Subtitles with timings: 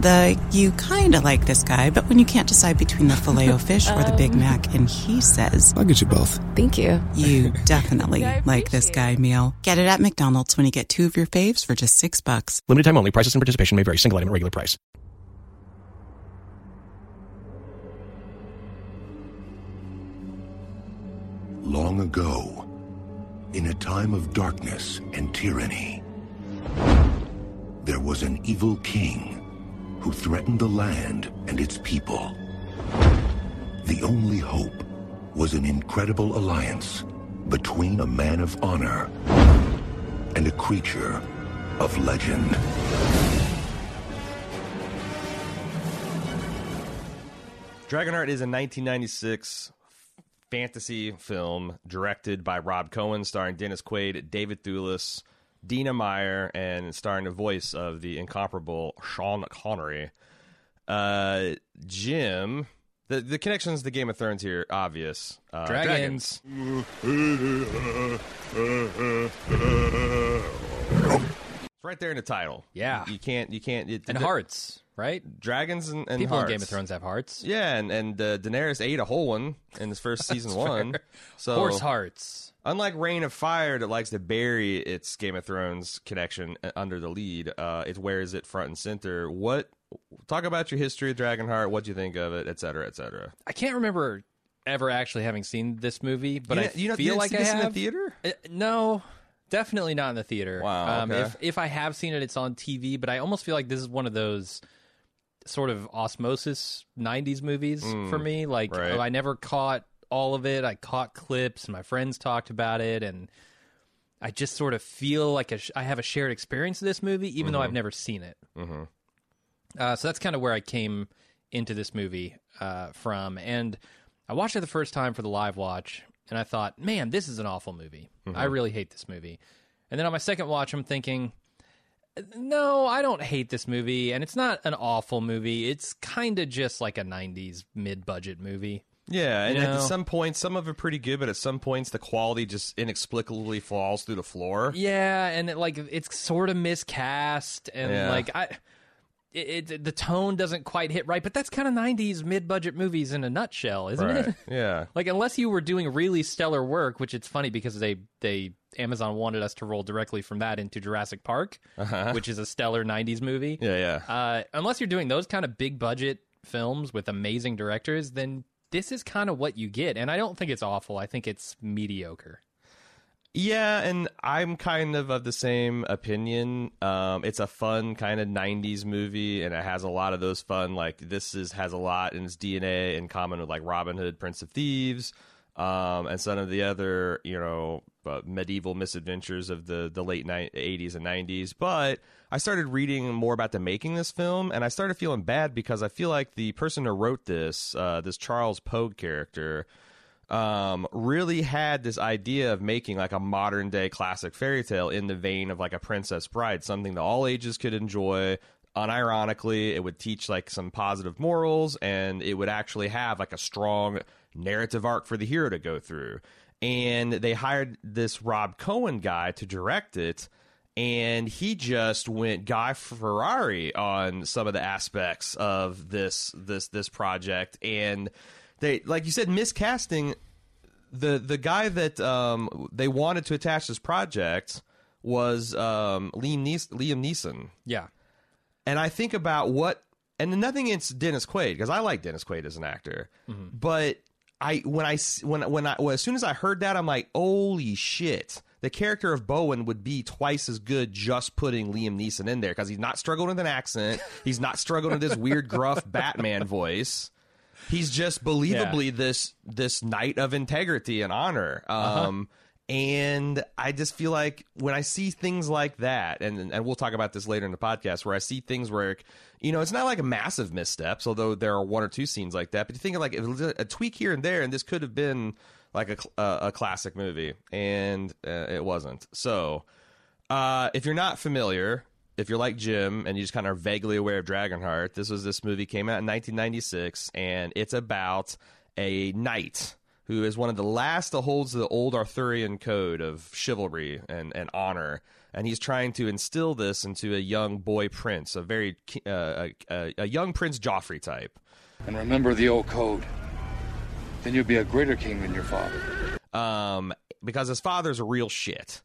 [0.00, 3.50] The you kind of like this guy, but when you can't decide between the filet
[3.52, 4.40] o fish or the Big um.
[4.40, 6.40] Mac, and he says, I'll get you both.
[6.56, 7.00] Thank you.
[7.14, 9.54] you definitely like this guy meal.
[9.62, 12.60] Get it at McDonald's when you get two of your faves for just six bucks.
[12.68, 13.12] Limited time only.
[13.12, 13.98] Prices and participation may vary.
[13.98, 14.76] Single item at regular price.
[21.62, 22.68] Long ago,
[23.52, 26.02] in a time of darkness and tyranny,
[27.84, 29.43] there was an evil king
[30.04, 32.36] who threatened the land and its people.
[33.86, 34.84] The only hope
[35.34, 37.04] was an incredible alliance
[37.48, 39.08] between a man of honor
[40.36, 41.22] and a creature
[41.80, 42.50] of legend.
[47.88, 49.72] Dragonheart is a 1996
[50.50, 55.22] fantasy film directed by Rob Cohen, starring Dennis Quaid, David Thewlis,
[55.66, 60.10] Dina Meyer, and starring the voice of the incomparable Sean Connery.
[60.86, 61.54] Uh,
[61.86, 62.66] Jim,
[63.08, 65.38] the the connections to Game of Thrones here obvious.
[65.52, 66.42] Uh, Dragons.
[66.44, 66.86] It's
[71.82, 72.64] right there in the title.
[72.72, 73.04] Yeah.
[73.06, 75.22] you, you can't you can't it, and the- hearts, right?
[75.40, 76.50] dragons and, and People hearts.
[76.50, 77.42] in Game of Thrones have hearts.
[77.44, 80.94] Yeah, and and uh, Daenerys ate a whole one in this first season one.
[81.36, 82.52] So Horse hearts.
[82.66, 86.98] Unlike Reign of Fire, that likes to bury its Game of Thrones connection uh, under
[86.98, 89.30] the lead, uh, it wears it front and center.
[89.30, 89.68] What?
[90.26, 91.70] Talk about your history of Dragonheart.
[91.70, 93.32] What do you think of it, et cetera, et cetera.
[93.46, 94.24] I can't remember
[94.66, 97.36] ever actually having seen this movie, but you, I you know, feel you like see
[97.36, 97.60] I this have.
[97.66, 98.14] in the theater.
[98.24, 99.02] Uh, no,
[99.50, 100.62] definitely not in the theater.
[100.64, 101.20] Wow, Um, okay.
[101.20, 102.98] if if I have seen it, it's on TV.
[102.98, 104.62] But I almost feel like this is one of those
[105.46, 108.46] sort of osmosis '90s movies for me.
[108.46, 108.98] Like Mm, right.
[109.00, 110.64] I never caught all of it.
[110.64, 113.30] I caught clips, and my friends talked about it, and
[114.22, 117.02] I just sort of feel like a sh- I have a shared experience of this
[117.02, 117.64] movie, even though Mm-hmm.
[117.64, 118.36] I've never seen it.
[119.78, 121.08] Uh, so that's kind of where I came
[121.50, 123.38] into this movie uh, from.
[123.38, 123.76] And
[124.28, 127.28] I watched it the first time for the live watch, and I thought, man, this
[127.28, 128.10] is an awful movie.
[128.34, 129.38] I really hate this movie.
[129.90, 131.32] And then on my second watch, I'm thinking,
[132.36, 135.68] no, I don't hate this movie, and it's not an awful movie.
[135.68, 138.84] It's kind of just like a '90s mid-budget movie.
[139.08, 141.90] Yeah, and You at some points, some of it pretty good, but at some points,
[141.90, 144.72] the quality just inexplicably falls through the floor.
[144.74, 148.08] Yeah, and it, like it's sort of miscast, and Yeah.
[148.10, 148.48] like I,
[149.32, 151.22] it, it the tone doesn't quite hit right.
[151.22, 154.28] But that's kind of '90s mid-budget movies in a nutshell, isn't Right.
[154.28, 154.34] it?
[154.48, 154.86] Yeah.
[154.94, 159.16] Like unless you were doing really stellar work, which it's funny because they they Amazon
[159.16, 161.58] wanted us to roll directly from that into Jurassic Park,
[162.12, 163.58] which is a stellar '90s movie.
[163.60, 163.70] Uh-huh.
[163.70, 164.14] Yeah, yeah.
[164.14, 168.90] Uh, unless you're doing those kind of big budget films with amazing directors, then this
[168.90, 169.96] is kind of what you get.
[169.96, 170.98] And I don't think it's awful.
[170.98, 172.40] I think it's mediocre.
[173.32, 176.72] Yeah, and I'm kind of of the same opinion.
[176.82, 180.40] Um, it's a fun kind of '90s movie, and it has a lot of those
[180.40, 180.74] fun.
[180.74, 184.20] Like this is has a lot in its DNA in common with like Robin Hood,
[184.20, 185.12] Prince of Thieves,
[185.56, 190.26] um, and some of the other you know uh, medieval misadventures of the the late
[190.26, 191.54] ni- '80s and '90s.
[191.58, 192.00] But
[192.30, 195.82] I started reading more about the making this film, and I started feeling bad because
[195.82, 199.66] I feel like the person who wrote this, uh, this Charles Pogue character
[200.30, 205.06] um, really had this idea of making like a modern day classic fairy tale in
[205.06, 208.38] the vein of like a Princess Bride, something that all ages could enjoy.
[208.76, 213.38] Unironically, it would teach like some positive morals and it would actually have like a
[213.38, 214.00] strong
[214.34, 216.18] narrative arc for the hero to go through.
[216.64, 220.28] And they hired this Rob Cohen guy to direct it
[220.76, 226.88] and he just went Guy Fieri on some of the aspects of this this this
[226.88, 227.58] project.
[227.62, 228.10] And
[228.60, 230.14] they like you said miscasting
[230.92, 234.62] the the guy that um, they wanted to attach this project
[235.02, 237.50] was um, Liam, Nees- Liam Neeson.
[237.66, 237.88] Yeah.
[238.66, 239.84] and I think about what,
[240.18, 243.98] and nothing against Dennis Quaid because I like Dennis Quaid as an actor, but
[244.40, 247.08] I when I when when I well, as soon as I heard that I'm like,
[247.14, 248.42] holy shit!
[248.60, 252.50] The character of Bowen would be twice as good just putting Liam Neeson in there
[252.50, 256.44] because he's not struggling with an accent, he's not struggling with this weird gruff Batman
[256.44, 257.10] voice.
[257.70, 261.62] He's just believably this this knight of integrity and honor.
[261.68, 262.28] Um,
[262.68, 266.94] and I just feel like when I see things like that, and and we'll talk
[266.94, 268.96] about this later in the podcast, where I see things where
[269.40, 272.34] you know it's not like a massive missteps, although there are one or two scenes
[272.34, 272.66] like that.
[272.66, 274.94] But you think of like a a tweak here and there, and this could have
[274.94, 275.34] been
[275.74, 279.06] like a uh, a classic movie, and uh, it wasn't.
[279.12, 279.64] So
[280.30, 281.84] uh, if you're not familiar,
[282.16, 285.10] if you're like Jim and you just kind of are vaguely aware of Dragonheart, this
[285.10, 288.36] was this movie came out in 1996, and it's about
[288.78, 289.74] a knight
[290.06, 294.34] who is one of the last that holds the old Arthurian code of chivalry and,
[294.36, 295.00] and honor.
[295.32, 299.54] and he's trying to instill this into a young boy prince, a very uh, a,
[299.70, 301.38] a, a young Prince Joffrey type.
[301.86, 303.04] And remember the old code.
[304.22, 306.18] Then you'll be a greater king than your father.
[306.32, 306.92] um,
[307.22, 308.82] because his father's a real shit,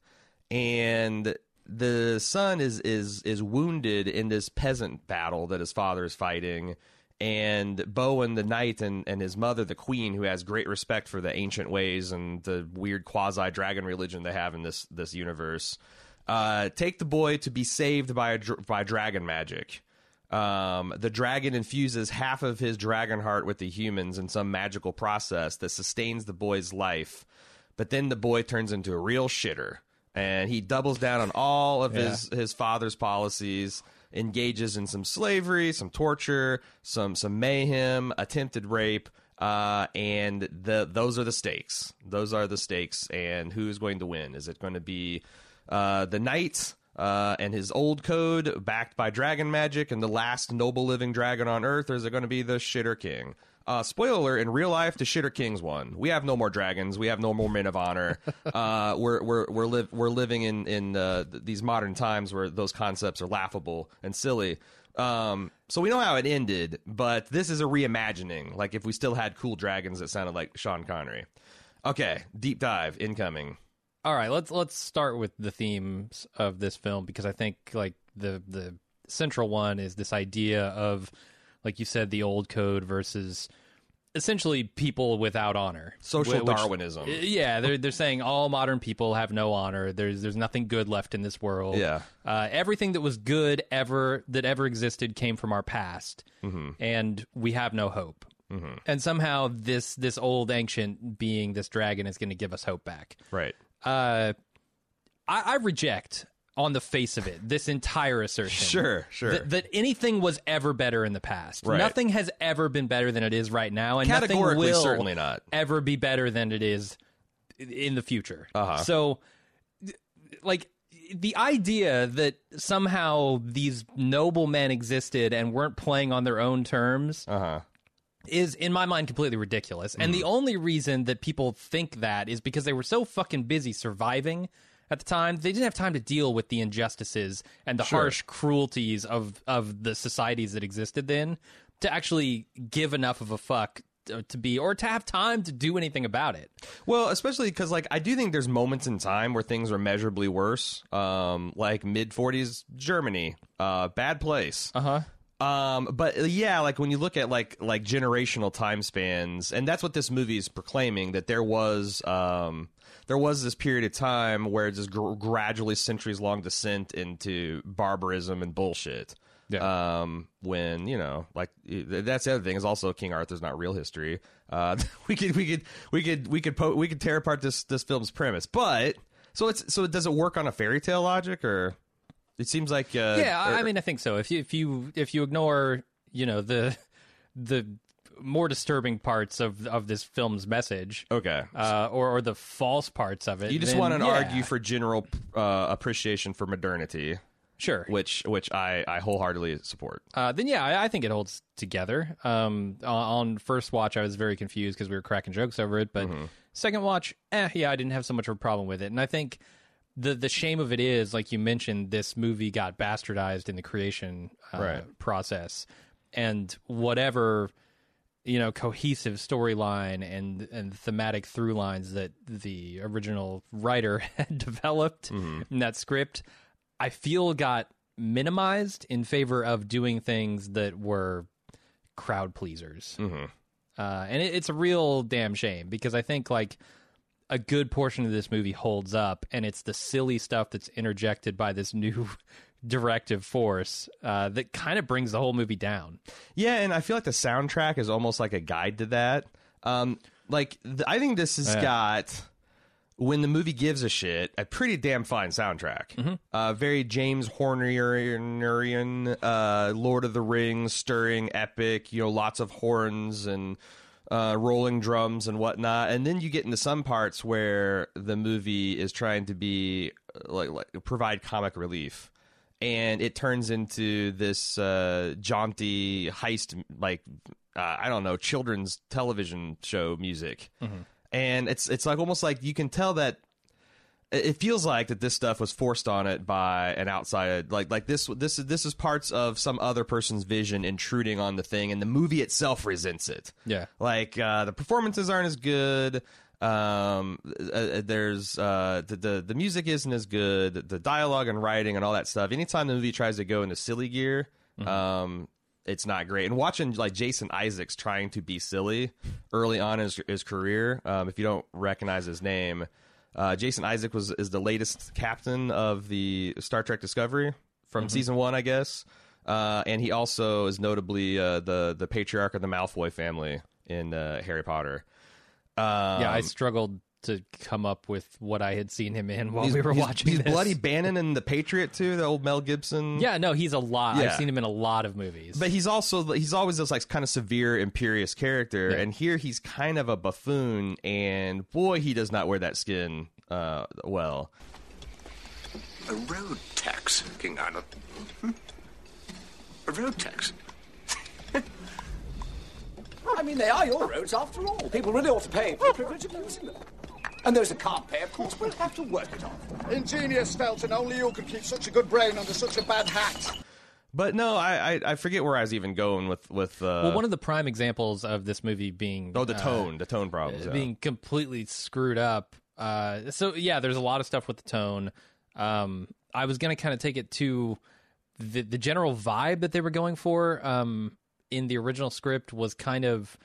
[0.49, 6.15] and the son is is is wounded in this peasant battle that his father is
[6.15, 6.75] fighting.
[7.21, 11.19] And Bowen, the knight, and, and his mother, the queen, who has great respect for
[11.19, 15.77] the ancient ways and the weird quasi dragon religion they have in this this universe,
[16.27, 19.81] uh, take the boy to be saved by a, by dragon magic.
[20.31, 24.93] Um, the dragon infuses half of his dragon heart with the humans in some magical
[24.93, 27.25] process that sustains the boy's life.
[27.77, 29.77] But then the boy turns into a real shitter,
[30.13, 33.81] and he doubles down on all of his his father's policies.
[34.13, 41.19] Engages in some slavery, some torture, some some mayhem, attempted rape, uh, and the those
[41.19, 41.93] are the stakes.
[42.05, 44.35] Those are the stakes, and who's going to win?
[44.35, 45.21] Is it going to be
[45.67, 50.51] uh, the knight uh, and his old code backed by dragon magic and the last
[50.51, 53.35] noble living dragon on earth, or is it going to be the shitter king?
[53.69, 55.93] Uh, spoiler alert, in real life, the shitter king's won.
[55.95, 56.97] We have no more dragons.
[56.97, 58.17] We have no more men of honor.
[58.49, 62.49] Uh, we're we're we're, live, we're living in in uh, th- these modern times where
[62.49, 64.57] those concepts are laughable and silly.
[64.95, 68.55] Um, so we know how it ended, but this is a reimagining.
[68.55, 71.25] Like if we still had cool dragons that sounded like Sean Connery.
[71.85, 73.57] Okay, deep dive incoming.
[74.03, 77.93] All right, let's let's start with the themes of this film because I think like
[78.15, 78.75] the the
[79.07, 81.11] central one is this idea of
[81.63, 83.49] like you said the old code versus
[84.15, 85.93] essentially people without honor.
[85.99, 87.05] Social which- Darwinism.
[87.07, 89.91] Yeah, they're they're saying all modern people have no honor.
[89.91, 91.77] There's there's nothing good left in this world.
[91.77, 92.01] Yeah.
[92.25, 96.69] Uh, everything that was good ever that ever existed came from our past, Mm-hmm.
[96.79, 98.25] and we have no hope.
[98.87, 102.83] And somehow this this old ancient being, this dragon, is going to give us hope
[102.83, 103.53] back Right.
[103.85, 104.33] uh,
[105.27, 106.25] I, I reject
[106.57, 108.67] on the face of it this entire assertion.
[108.67, 109.31] Sure, sure.
[109.31, 111.65] That, that anything was ever better in the past.
[111.65, 111.77] Right.
[111.77, 115.41] Nothing has ever been better than it is right now, and nothing will certainly not.
[115.53, 116.97] ever be better than it is
[117.57, 118.47] in the future.
[118.55, 118.77] Uh-huh.
[118.83, 119.19] So,
[120.43, 120.67] like.
[121.11, 127.25] The idea that somehow these noble men existed and weren't playing on their own terms
[127.27, 127.59] Uh huh.
[128.27, 129.95] is in my mind completely ridiculous.
[129.95, 130.19] And Mm-hmm.
[130.21, 134.49] the only reason that people think that is because they were so fucking busy surviving
[134.89, 135.37] at the time.
[135.37, 139.83] They didn't have time to deal with the injustices and the harsh cruelties of of
[139.83, 141.37] the societies that existed then
[141.81, 143.81] to actually give enough of a fuck
[144.27, 146.51] to, be or to have time to do anything about it.
[146.85, 150.27] Well, especially because like I do think there's moments in time where things are measurably
[150.27, 150.83] worse.
[150.91, 154.71] Um, like mid 40s Germany, uh, bad place.
[154.73, 155.01] Uh-huh.
[155.45, 159.67] Um, but uh, yeah, like when you look at like like generational time spans, and
[159.67, 162.69] that's what this movie is proclaiming that there was um
[163.09, 167.61] there was this period of time where it's just gr- gradually centuries long descent into
[167.65, 169.15] barbarism and bullshit.
[169.49, 170.01] Yeah.
[170.01, 173.73] Um, when you know, like that's the other thing is also King Arthur's not real
[173.73, 174.19] history.
[174.47, 174.77] Uh,
[175.07, 177.81] we could we could we could we could po- we could tear apart this this
[177.83, 178.95] film's premise, but
[179.33, 181.75] so it's so does it work on a fairy tale logic or?
[182.37, 184.17] It seems like uh, yeah, I- or- I mean, I think so.
[184.17, 186.77] If you if you if you ignore, you know, the
[187.35, 187.65] the
[188.21, 191.43] more disturbing parts of of this film's message, okay.
[191.55, 194.11] uh, or or the false parts of it, You just then, want to yeah.
[194.11, 197.17] argue for general uh, appreciation for modernity,
[197.57, 197.85] sure.
[197.89, 200.01] which which I, I wholeheartedly support.
[200.13, 202.17] Uh, then yeah, I, I think it holds together.
[202.23, 202.87] Um, on,
[203.29, 206.07] on first watch, I was very confused because we were cracking jokes over it, but
[206.07, 206.25] Mm-hmm.
[206.53, 208.87] second watch, eh, yeah, I didn't have so much of a problem with it.
[208.87, 209.37] And I think
[209.97, 213.61] the the shame of it is, like you mentioned, this movie got bastardized in the
[213.61, 214.99] creation uh, Right.
[214.99, 215.65] process,
[216.13, 217.49] and whatever
[218.29, 225.09] you know cohesive storyline and and thematic through lines that the original writer had developed
[225.49, 226.21] in that script
[226.79, 227.67] i feel got
[227.97, 231.25] minimized in favor of doing things that were
[231.97, 232.95] crowd pleasers.
[233.77, 236.57] Uh, and it, it's a real damn shame because i think like
[237.29, 241.35] a good portion of this movie holds up and it's the silly stuff that's interjected
[241.37, 242.07] by this new
[242.67, 245.99] directive force uh, that kind of brings the whole movie down
[246.35, 249.25] Yeah, and I feel like the soundtrack is almost like a guide to that.
[249.63, 249.97] Um,
[250.27, 251.61] like th- I think this has Yeah.
[251.61, 252.21] got
[252.97, 256.17] when the movie gives a shit a pretty damn fine soundtrack.
[256.33, 261.93] Uh, very James Hornerian, uh, Lord of the Rings, stirring epic.
[261.93, 263.57] You know, lots of horns and.
[264.11, 268.71] Uh, rolling drums and whatnot, and then you get into some parts where the movie
[268.79, 272.09] is trying to be uh, like, like provide comic relief,
[272.61, 277.01] and it turns into this uh, jaunty heist, like
[277.55, 280.49] uh, I don't know, children's television show music,
[281.11, 283.17] and it's it's like almost like you can tell that
[284.11, 287.85] it feels like that this stuff was forced on it by an outside like like
[287.85, 291.71] this this is this is parts of some other person's vision intruding on the thing
[291.71, 293.31] and the movie itself resents it.
[293.45, 293.65] Yeah.
[293.79, 296.01] like uh the performances aren't as good
[296.41, 300.69] um uh, uh, there's uh the, the the music isn't as good.
[300.69, 302.31] The dialogue and writing and all that stuff.
[302.31, 304.29] Anytime the movie tries to go into silly gear
[304.65, 305.27] um
[305.65, 306.25] it's not great.
[306.25, 308.91] And watching like jason isaacs trying to be silly
[309.33, 312.65] early on in his, his career um if you don't recognize his name
[313.15, 317.33] uh, Jason Isaacs was is the latest captain of the Star Trek Discovery
[317.69, 318.85] from season one, I guess,
[319.25, 323.93] uh, and he also is notably uh, the the patriarch of the Malfoy family in
[323.93, 324.85] uh, Harry Potter.
[325.59, 329.49] Um, yeah, I struggled to come up with what I had seen him in while
[329.49, 330.31] we were he's- watching He's this.
[330.33, 332.99] Bloody Bannon in The Patriot too, the old Mel Gibson.
[332.99, 333.95] Yeah, no, he's a lot.
[333.97, 334.03] Yeah.
[334.11, 335.37] I've seen him in a lot of movies.
[335.39, 338.77] But he's also he's always this like kind of severe, imperious character, Yeah.
[338.79, 343.07] and here he's kind of a buffoon, and boy, he does not wear that skin
[343.31, 344.29] uh, well.
[345.89, 347.63] A road tax, King Arnold.
[348.21, 348.31] Hmm?
[349.67, 350.33] A road tax.
[353.17, 354.57] I mean, they are your roads after all.
[354.69, 356.55] People really ought to pay for the privilege of using them.
[357.25, 359.71] And those that can't pay, of course, will have to work it off.
[359.71, 360.71] Ingenious, Felton.
[360.71, 363.37] Only you could keep such a good brain under such a bad hat.
[363.93, 366.93] But no, I, I I forget where I was even going with with uh, well,
[366.93, 370.09] one of the prime examples of this movie being oh the uh, tone, the tone
[370.09, 370.45] problems.
[370.45, 370.51] yeah.
[370.51, 372.35] being completely screwed up.
[372.57, 374.91] Uh, so yeah, there's a lot of stuff with the tone.
[375.35, 377.57] Um, I was gonna kind of take it to
[378.19, 380.91] the the general vibe that they were going for um,
[381.31, 383.17] in the original script was kind of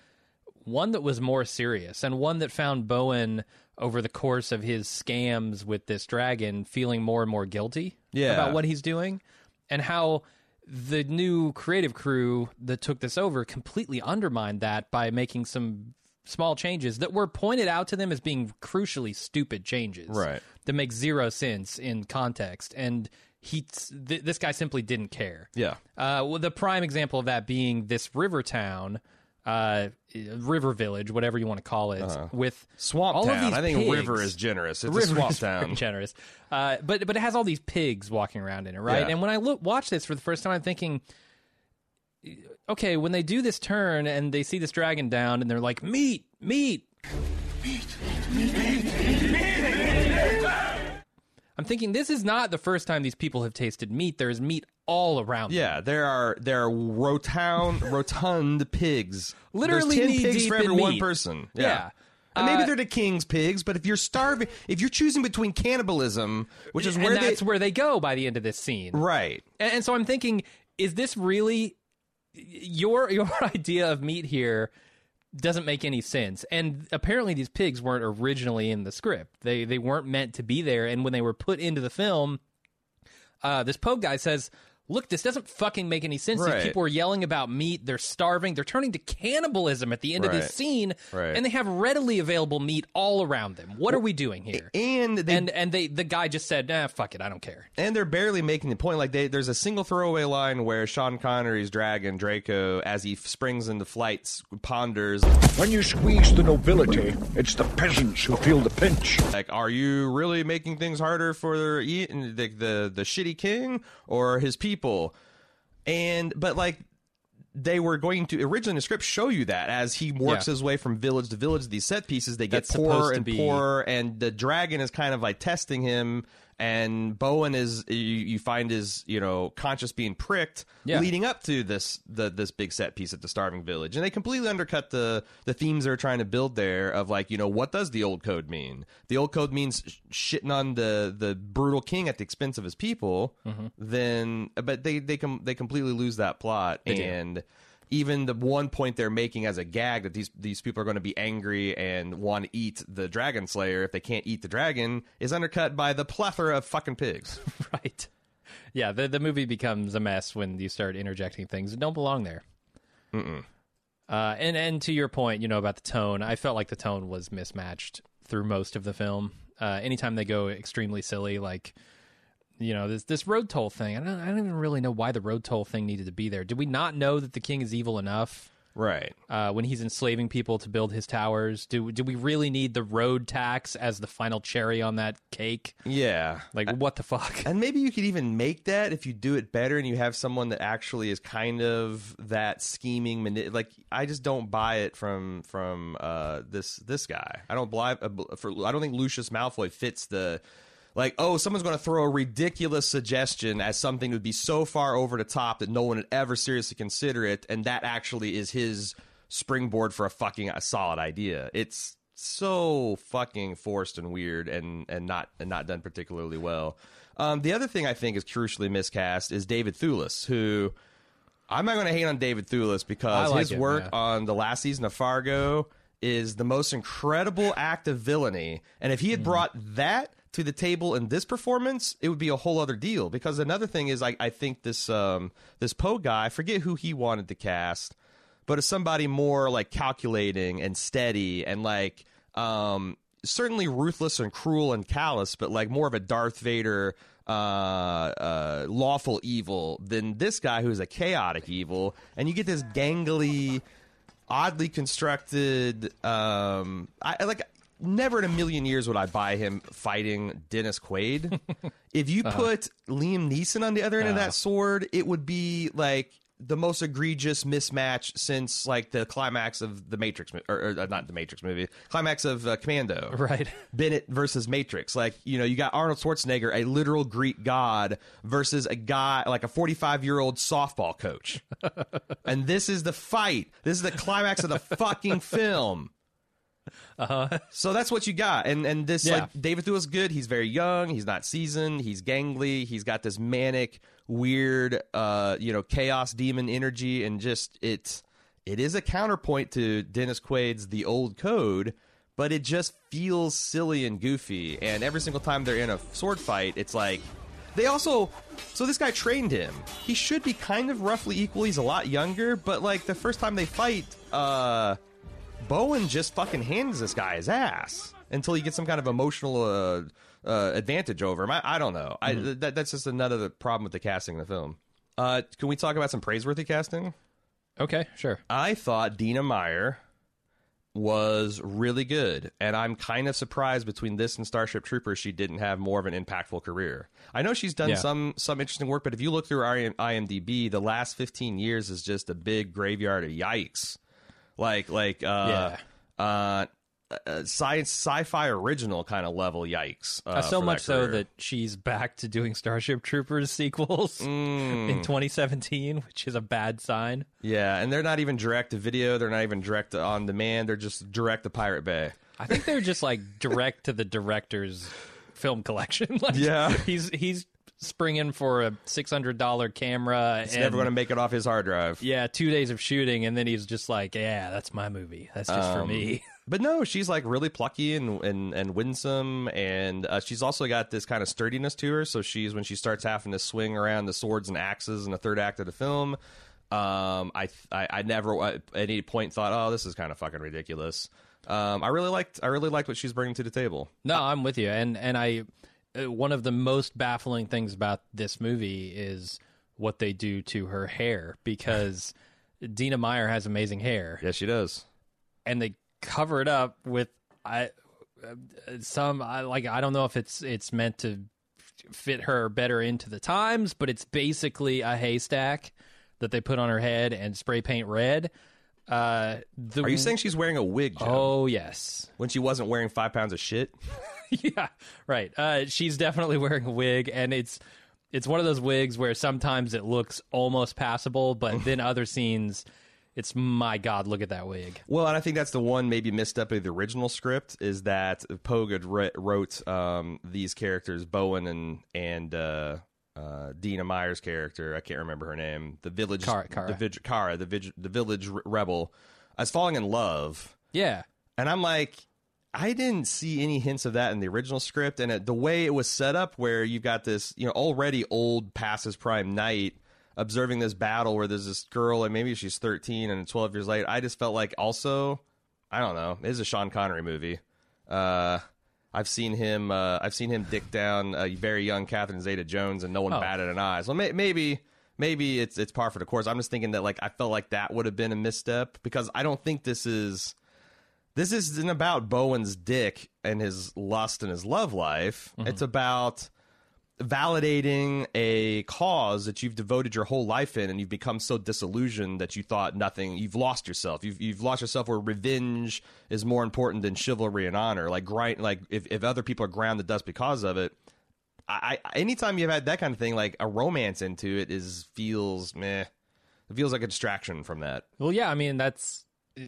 [0.65, 3.45] one that was more serious and one that found Bowen
[3.77, 8.33] over the course of his scams with this dragon feeling more and more guilty Yeah.
[8.35, 9.21] about what he's doing
[9.69, 10.23] and how
[10.67, 15.93] the new creative crew that took this over completely undermined that by making some
[16.25, 20.41] small changes that were pointed out to them as being crucially stupid changes Right.
[20.65, 23.11] that make zero sense in context and
[23.45, 25.75] he th- this guy simply didn't care yeah.
[25.99, 29.01] uh, well, the prime example of that being this river town,
[29.45, 33.61] uh, river village, whatever you want to call it, with Swamp all of these I
[33.61, 33.91] think pigs.
[33.91, 34.83] river is generous.
[34.83, 35.75] It's river a swamp is very town.
[35.77, 36.15] generous,
[36.51, 39.01] uh, but but it has all these pigs walking around in it, right?
[39.01, 39.09] Yeah.
[39.09, 41.01] And when I look watch this for the first time, I'm thinking.
[42.67, 45.83] Okay, when they do this turn and they see this dragon down and they're like,
[45.83, 46.89] meat meat,
[47.63, 48.91] meat.
[51.57, 54.19] I'm thinking this is not the first time these people have tasted meat.
[54.19, 55.51] There is meat all around.
[55.51, 55.59] them.
[55.59, 59.35] Yeah, there are there are rotund rotund pigs.
[59.53, 61.49] Literally There's ten pigs for every one person.
[61.55, 61.63] Yeah.
[61.63, 61.91] Yeah.
[62.37, 65.53] And maybe Uh, they're the king's pigs, but if you're starving, if you're choosing between
[65.53, 68.91] cannibalism, which is where they that's where they go by the end of this scene.
[68.93, 70.43] right, And, and so I'm thinking,
[70.77, 71.77] is this really
[72.33, 74.71] your your idea of meat here?
[75.37, 76.45] Doesn't make any sense.
[76.51, 79.41] And apparently, these pigs weren't originally in the script.
[79.41, 80.87] They they weren't meant to be there.
[80.87, 82.41] And when they were put into the film,
[83.43, 84.51] uh, this Pogue guy says.
[84.89, 86.41] Look, this doesn't fucking make any sense.
[86.41, 86.57] Right.
[86.57, 87.87] These people are yelling about meat.
[87.87, 88.53] They're starving.
[88.53, 91.35] They're turning to cannibalism at the end of this scene, Right.
[91.35, 93.75] and they have readily available meat all around them.
[93.79, 94.71] What are we doing here?
[94.75, 97.71] and they and and they the guy just said, "Nah, fuck it, I don't care."
[97.79, 98.99] and they're barely making the point.
[98.99, 103.69] Like they, there's a single throwaway line where Sean Connery's dragon Draco, as he springs
[103.69, 105.23] into flight, ponders
[105.57, 109.19] When you squeeze the nobility, it's the peasants who feel the pinch.
[109.33, 114.41] like, "Are you really making things harder for the the the, the shitty king or
[114.41, 114.74] his people?"
[115.87, 116.79] And but like
[117.55, 120.53] they were going to originally in the script show you that as he works Yeah.
[120.55, 123.37] his way from village to village, these set pieces they get That's poorer and be-
[123.37, 126.25] poorer, and the dragon is kind of like testing him.
[126.59, 131.01] And Bowen is you, you find his you know conscious being pricked Yeah.
[131.01, 134.11] leading up to this the this big set piece at the starving village, and they
[134.11, 137.73] completely undercut the the themes they're trying to build there of like you know what
[137.73, 138.87] does the old code mean?
[139.09, 142.65] The old code means sh- shitting on the the brutal king at the expense of
[142.65, 143.35] his people.
[143.47, 143.67] Mm-hmm.
[143.79, 146.93] Then, but they they com- they completely lose that plot do.
[146.93, 147.43] and
[147.95, 150.97] even the one point they're making as a gag that these these people are going
[150.97, 154.49] to be angry and want to eat the dragon slayer if they can't eat the
[154.49, 157.41] dragon is undercut by the plethora of fucking pigs.
[157.73, 158.09] Right.
[158.73, 162.25] Yeah, the the movie becomes a mess when you start interjecting things that don't belong
[162.25, 162.43] there.
[163.13, 163.45] Mm-mm.
[164.09, 166.77] Uh, and and to your point, you know about the tone, I felt like the
[166.77, 169.33] tone was mismatched through most of the film.
[169.61, 171.75] Uh, anytime they go extremely silly, like
[172.59, 175.13] you know this this road toll thing, I don't I don't even really know why
[175.13, 176.45] the road toll thing needed to be there.
[176.45, 178.51] Did we not know that the king is evil enough?
[178.75, 179.15] right.
[179.29, 182.83] Uh, when he's enslaving people to build his towers, do do we really need the
[182.83, 185.75] road tax as the final cherry on that cake?
[185.85, 186.41] Yeah.
[186.53, 187.45] Like, what the fuck?
[187.47, 190.17] And maybe you could even make that if you do it better and you have
[190.17, 194.97] someone that actually is kind of that scheming mani- like I just don't buy it
[194.97, 197.43] from from uh, this this guy.
[197.49, 200.41] I don't buy uh, for I don't think Lucius Malfoy fits the
[200.95, 204.65] like oh someone's going to throw a ridiculous suggestion as something that would be so
[204.65, 208.37] far over the top that no one would ever seriously consider it and that actually
[208.37, 208.95] is his
[209.35, 211.51] springboard for a fucking a solid idea.
[211.53, 216.79] It's so fucking forced and weird and and not and not done particularly well.
[217.17, 220.73] Um, the other thing i think is crucially miscast is david thewlis who
[221.49, 223.91] i'm not going to hate on david thewlis because like his him, work yeah.
[223.93, 225.69] on the last season of fargo
[226.03, 230.53] is the most incredible act of villainy and if he had brought that to the
[230.53, 233.09] table in this performance, it would be a whole other deal.
[233.09, 236.75] Because another thing is, I, I think this um, this Pogue guy, I forget who
[236.75, 237.97] he wanted to cast,
[238.47, 244.73] but as somebody more like calculating and steady and like um, certainly ruthless and cruel
[244.73, 246.97] and callous, but like more of a Darth Vader
[247.29, 252.63] uh, uh, lawful evil than this guy who's a chaotic evil, and you get this
[252.75, 253.63] gangly
[254.27, 257.43] oddly constructed um I like
[257.81, 261.41] never in a million years would I buy him fighting Dennis Quaid.
[261.93, 265.71] if you put Liam Neeson on the other end of that sword, it would be
[265.75, 270.81] like the most egregious mismatch since like the climax of the Matrix mo- or, or
[270.81, 273.15] uh, not the Matrix movie, climax of uh, Commando.
[273.17, 273.49] Right.
[273.73, 274.97] Bennett versus Matrix.
[274.97, 279.45] Like, you know, you got Arnold Schwarzenegger, a literal Greek god, versus a guy, like
[279.45, 281.43] a 45 year old softball coach.
[282.25, 283.51] and this is the fight.
[283.63, 285.91] This is the climax of the fucking film.
[286.99, 287.29] Uh-huh.
[287.51, 289.15] So that's what you got, and and this Yeah.
[289.23, 290.11] like David Thewlis good.
[290.11, 290.89] He's very young.
[290.89, 291.81] He's not seasoned.
[291.81, 292.65] He's gangly.
[292.67, 298.03] He's got this manic, weird, uh, you know, chaos demon energy, and just it's
[298.47, 301.75] it is a counterpoint to Dennis Quaid's The Old Code,
[302.17, 304.61] but it just feels silly and goofy.
[304.63, 307.01] And every single time they're in a sword fight, it's like
[307.57, 308.11] they also.
[308.53, 309.55] So this guy trained him.
[309.83, 311.45] He should be kind of roughly equal.
[311.45, 314.77] He's a lot younger, but like the first time they fight, uh,
[315.49, 319.43] Bowen just fucking hands this guy his ass until he gets some kind of emotional
[319.43, 319.83] uh,
[320.27, 321.31] uh, advantage over him.
[321.31, 321.97] I, I don't know.
[322.01, 324.57] I, that, that's just another problem with the casting in the film.
[324.97, 326.95] Uh, can we talk about some praiseworthy casting?
[327.61, 328.19] Okay, sure.
[328.31, 329.79] I thought Dina Meyer
[330.73, 335.39] was really good, and I'm kind of surprised between this and Starship Troopers she didn't
[335.39, 336.89] have more of an impactful career.
[337.13, 337.75] I know she's done Yeah.
[337.77, 341.83] some some interesting work, but if you look through IMDb, the last 15 years is
[341.83, 343.79] just a big graveyard of yikes.
[344.37, 345.57] Like like uh,
[345.99, 346.47] uh,
[347.07, 350.01] uh, science sci-fi original kind of level yikes.
[350.07, 354.69] Uh, Uh, so much so that she's back to doing Starship Troopers sequels Mm.
[354.71, 357.05] in 2017, which is a bad sign.
[357.23, 358.99] yeah, and they're not even direct to video.
[358.99, 360.49] They're not even direct to on demand.
[360.49, 361.93] They're just direct to Pirate Bay.
[362.19, 364.69] I think they're just like direct to the director's
[365.15, 365.99] film collection.
[366.03, 366.51] like, Yeah.
[366.67, 367.27] he's he's
[367.59, 370.23] springing for a six hundred dollar camera.
[370.25, 371.83] It's and, never going to make it off his hard drive.
[371.83, 375.11] Yeah, two days of shooting, and then he's just like, "Yeah, that's my movie.
[375.15, 379.29] That's just for Um, me." But no, she's like really plucky and and, and winsome,
[379.35, 381.85] and uh, she's also got this kind of sturdiness to her.
[381.85, 384.97] So she's when she starts having to swing around the swords and axes in the
[384.97, 385.99] third act of the film.
[386.51, 390.21] Um, I I, I never at any point thought, oh, this is kind of fucking
[390.21, 390.89] ridiculous.
[391.27, 393.71] Um, I really liked I really liked what she's bringing to the table.
[393.85, 395.25] No, I'm with you, and and I uh,
[395.77, 399.19] one of the most baffling things about this movie is
[399.57, 401.95] what they do to her hair because
[402.55, 404.65] Dina Meyer has amazing hair, Yes, she does.
[405.27, 406.89] and they cover it up with
[407.25, 407.51] I
[408.07, 408.15] uh,
[408.61, 411.01] some I like I don't know if it's it's meant to
[411.73, 415.53] fit her better into the times, but it's basically a haystack
[416.01, 418.11] that they put on her head and spray paint red.
[418.69, 422.49] Uh, the, Are you saying she's wearing a wig, Joe, Oh yes, when she wasn't
[422.49, 423.51] wearing five pounds of shit?
[424.23, 424.49] yeah,
[424.87, 425.13] right.
[425.17, 427.39] Uh, she's definitely wearing a wig, and it's
[427.93, 432.45] it's one of those wigs where sometimes it looks almost passable, but then other scenes,
[432.97, 434.61] it's my god, look at that wig.
[434.67, 438.05] Well, and I think that's the one maybe misstep of the original script is that
[438.23, 442.57] Pogue wr- wrote um, these characters, Bowen and and uh,
[442.97, 444.55] uh, Dina Meyer's character.
[444.55, 445.59] I can't remember her name.
[445.63, 448.73] The village, the village, Kara, the, vig- the village rebel,
[449.19, 450.83] as falling in love, Yeah,
[451.17, 451.77] and I'm like.
[452.35, 455.45] I didn't see any hints of that in the original script, and it, the way
[455.47, 459.15] it was set up, where you've got this, you know, already old past his prime
[459.15, 459.55] knight
[459.97, 463.65] observing this battle where there's this girl, and maybe she's 13, and 12 years later,
[463.71, 465.01] I just felt like also,
[465.53, 467.21] I don't know, it is a Sean Connery movie.
[467.69, 468.19] Uh,
[468.73, 472.75] I've seen him, uh, I've seen him dick down a very young Catherine Zeta-Jones, and
[472.75, 473.01] no one Oh.
[473.01, 473.63] batted an eye.
[473.63, 474.41] So may- maybe.
[474.77, 476.09] Maybe it's it's par for the course.
[476.09, 478.91] I'm just thinking that like I felt like that would have been a misstep because
[478.93, 480.17] I don't think this is
[480.95, 485.13] this isn't about Bowen's dick and his lust and his love life.
[485.19, 485.29] Mm-hmm.
[485.29, 486.09] It's about
[486.81, 492.01] validating a cause that you've devoted your whole life in and you've become so disillusioned
[492.01, 496.25] that you thought nothing you've lost yourself you've, you've lost yourself where revenge is more
[496.25, 499.63] important than chivalry and honor like grind like if, if other people are ground to
[499.63, 500.53] dust because of it
[501.29, 504.69] I, I anytime you've had that kind of thing, like a romance into it, is
[504.75, 505.65] feels meh.
[506.31, 507.65] It feels like a distraction from that.
[507.79, 508.85] Well, yeah, I mean that's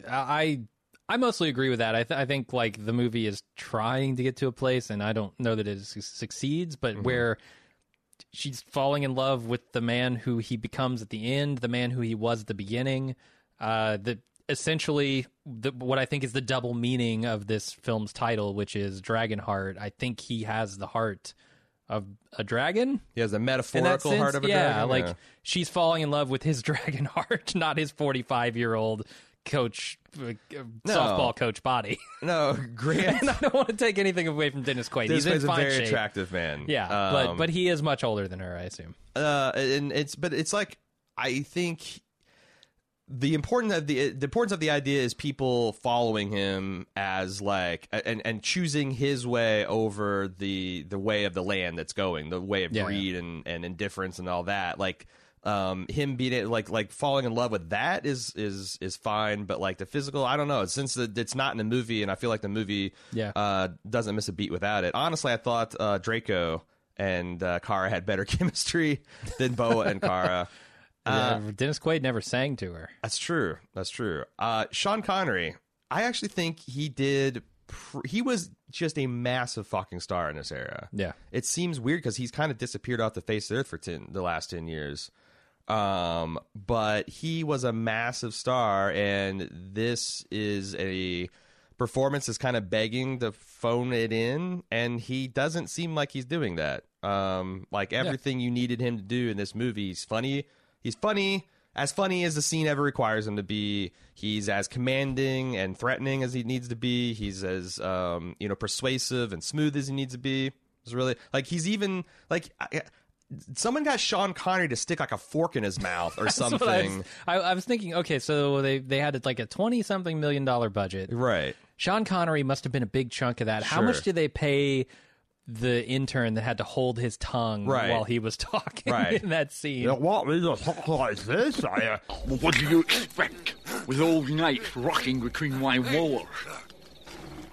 [0.09, 0.61] I
[1.09, 1.95] I mostly agree with that.
[1.95, 5.01] I th- I think like the movie is trying to get to a place, and
[5.01, 7.03] I don't know that it su- succeeds, but Mm-hmm.
[7.03, 7.37] where
[8.33, 11.91] she's falling in love with the man who he becomes at the end, the man
[11.91, 13.15] who he was at the beginning.
[13.59, 18.53] Uh, that essentially the, what I think is the double meaning of this film's title,
[18.53, 19.77] which is Dragonheart.
[19.79, 21.33] I think he has the heart
[21.89, 22.99] of a dragon.
[23.15, 24.89] He has a metaphorical sense, heart of a yeah, dragon.
[24.89, 25.13] like yeah.
[25.43, 29.05] she's falling in love with his dragon heart, not his forty-five-year-old
[29.47, 30.33] coach, uh,
[30.87, 31.97] softball coach body.
[32.21, 33.21] no, Grant.
[33.21, 35.07] and I don't want to take anything away from Dennis Quaid.
[35.07, 35.87] This He's in is a fine very shape.
[35.87, 36.65] attractive man.
[36.67, 38.93] Yeah, but Um, but he is much older than her, I assume.
[39.15, 40.77] uh, and it's but it's like
[41.17, 42.01] I think
[43.09, 47.87] the important of the the importance of the idea is people following him as like
[47.91, 52.41] and and choosing his way over the the way of the land that's going the
[52.41, 55.07] way of Yeah, greed and and indifference and all that like
[55.47, 59.59] um him being like like falling in love with that is is is fine but
[59.59, 62.15] like the physical i don't know since it- it's not in the movie and i
[62.15, 63.31] feel like the movie Yeah.
[63.35, 66.63] uh doesn't miss a beat without it honestly i thought uh draco
[66.97, 69.01] and uh, Kara had better chemistry
[69.37, 70.47] than Bowen and Kara.
[71.05, 72.89] Yeah, Dennis Quaid never sang to her.
[73.01, 73.55] That's true.
[73.73, 74.25] That's true.
[74.37, 75.55] Uh, Sean Connery,
[75.89, 77.43] I actually think he did.
[77.67, 80.89] Pr- he was just a massive fucking star in this era.
[80.91, 81.13] Yeah.
[81.31, 83.77] It seems weird because he's kind of disappeared off the face of the earth for
[83.77, 85.09] 10, the last 10 years.
[85.67, 91.29] Um, but he was a massive star, and this is a
[91.77, 96.25] performance is kind of begging to phone it in, and he doesn't seem like he's
[96.25, 96.83] doing that.
[97.03, 100.45] Um, like everything you needed him to do in this movie, he's funny.
[100.81, 103.91] He's funny, as funny as the scene ever requires him to be.
[104.13, 107.13] He's as commanding and threatening as he needs to be.
[107.13, 110.51] He's as um, you know persuasive and smooth as he needs to be.
[110.83, 112.49] It's really like he's even like.
[112.59, 112.81] I,
[113.55, 116.67] Someone got Sean Connery to stick like a fork in his mouth or something.
[116.67, 117.93] I was, I, I was thinking.
[117.95, 121.09] Okay, so they they had like a twenty something million dollar budget.
[121.11, 121.55] Right.
[121.75, 123.63] Sean Connery must have been a big chunk of that.
[123.63, 124.01] How much Sure.
[124.03, 124.87] did they pay
[125.49, 127.89] the intern that had to hold his tongue Right.
[127.89, 129.21] while he was talking Right.
[129.21, 129.87] in that scene?
[129.89, 131.63] what with a talk like this?
[131.63, 133.55] I, uh, what do you expect
[133.87, 136.27] with old knights rocking between my walls?